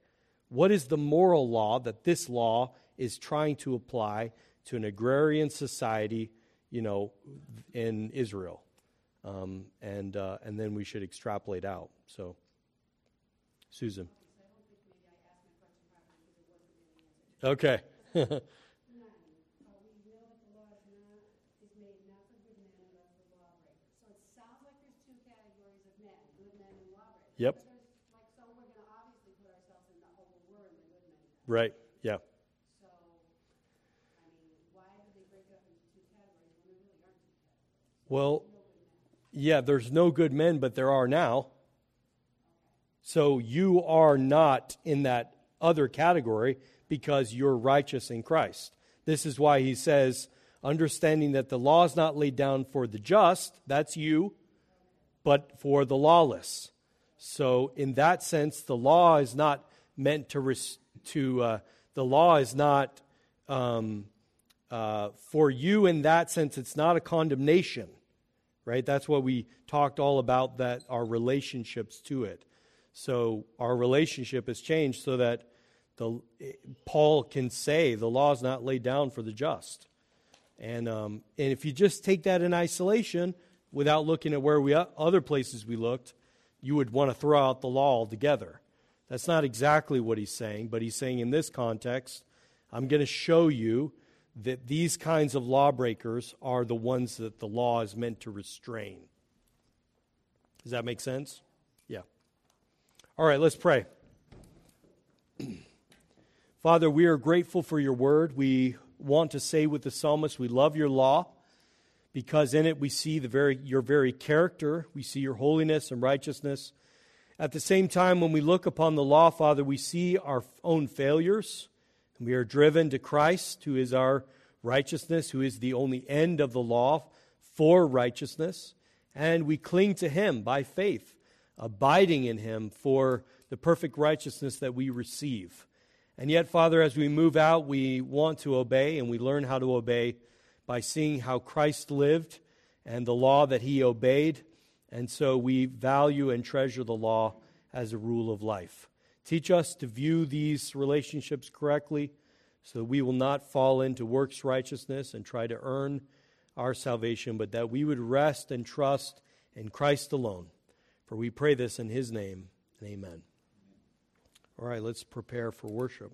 [0.48, 4.32] What is the moral law that this law is trying to apply
[4.66, 6.30] to an agrarian society,
[6.72, 7.12] you know,
[7.74, 8.64] in Israel?
[9.24, 11.90] Um, and, uh, and then we should extrapolate out.
[12.06, 12.36] So,
[13.70, 14.08] Susan.
[17.44, 17.80] Okay.
[27.42, 27.58] Yep.
[27.58, 31.02] Like, so we're going to obviously put ourselves in the, oh, we're in the good
[31.02, 31.18] men.
[31.50, 31.74] Right.
[32.06, 32.22] Yeah.
[32.78, 37.18] So, I mean, why do they break up into two categories when there really aren't
[37.18, 38.01] two categories?
[38.12, 38.44] Well,
[39.30, 41.46] yeah, there's no good men, but there are now.
[43.00, 45.32] So you are not in that
[45.62, 46.58] other category
[46.90, 48.76] because you're righteous in Christ.
[49.06, 50.28] This is why he says,
[50.62, 54.34] understanding that the law is not laid down for the just, that's you,
[55.24, 56.70] but for the lawless.
[57.16, 59.64] So, in that sense, the law is not
[59.96, 61.58] meant to, res- to uh,
[61.94, 63.00] the law is not
[63.48, 64.04] um,
[64.70, 67.88] uh, for you in that sense, it's not a condemnation,
[68.64, 68.84] right?
[68.84, 72.44] That's what we talked all about, that our relationships to it.
[72.92, 75.44] So, our relationship has changed so that
[75.96, 76.20] the,
[76.84, 79.88] Paul can say the law is not laid down for the just.
[80.58, 83.34] And, um, and if you just take that in isolation,
[83.72, 86.12] without looking at where we other places we looked,
[86.60, 88.60] you would want to throw out the law altogether.
[89.08, 92.24] That's not exactly what he's saying, but he's saying in this context,
[92.70, 93.92] I'm going to show you
[94.36, 99.00] that these kinds of lawbreakers are the ones that the law is meant to restrain.
[100.62, 101.42] Does that make sense?
[101.88, 102.02] Yeah.
[103.18, 103.86] All right, let's pray.
[106.62, 108.36] Father, we are grateful for your word.
[108.36, 111.28] We want to say with the psalmist, we love your law
[112.12, 116.00] because in it we see the very, your very character, we see your holiness and
[116.00, 116.72] righteousness.
[117.38, 120.86] At the same time, when we look upon the law, Father, we see our own
[120.86, 121.68] failures,
[122.24, 124.24] we are driven to Christ, who is our
[124.62, 127.08] righteousness, who is the only end of the law
[127.54, 128.74] for righteousness,
[129.14, 131.14] and we cling to him by faith,
[131.58, 135.66] abiding in him for the perfect righteousness that we receive.
[136.16, 139.58] And yet, Father, as we move out, we want to obey, and we learn how
[139.58, 140.16] to obey
[140.66, 142.38] by seeing how Christ lived
[142.86, 144.44] and the law that he obeyed.
[144.90, 147.34] And so we value and treasure the law
[147.72, 148.88] as a rule of life.
[149.24, 152.12] Teach us to view these relationships correctly
[152.62, 156.00] so that we will not fall into works righteousness and try to earn
[156.56, 159.20] our salvation, but that we would rest and trust
[159.54, 160.46] in Christ alone.
[161.06, 162.48] For we pray this in his name,
[162.82, 163.22] amen.
[164.58, 166.12] All right, let's prepare for worship.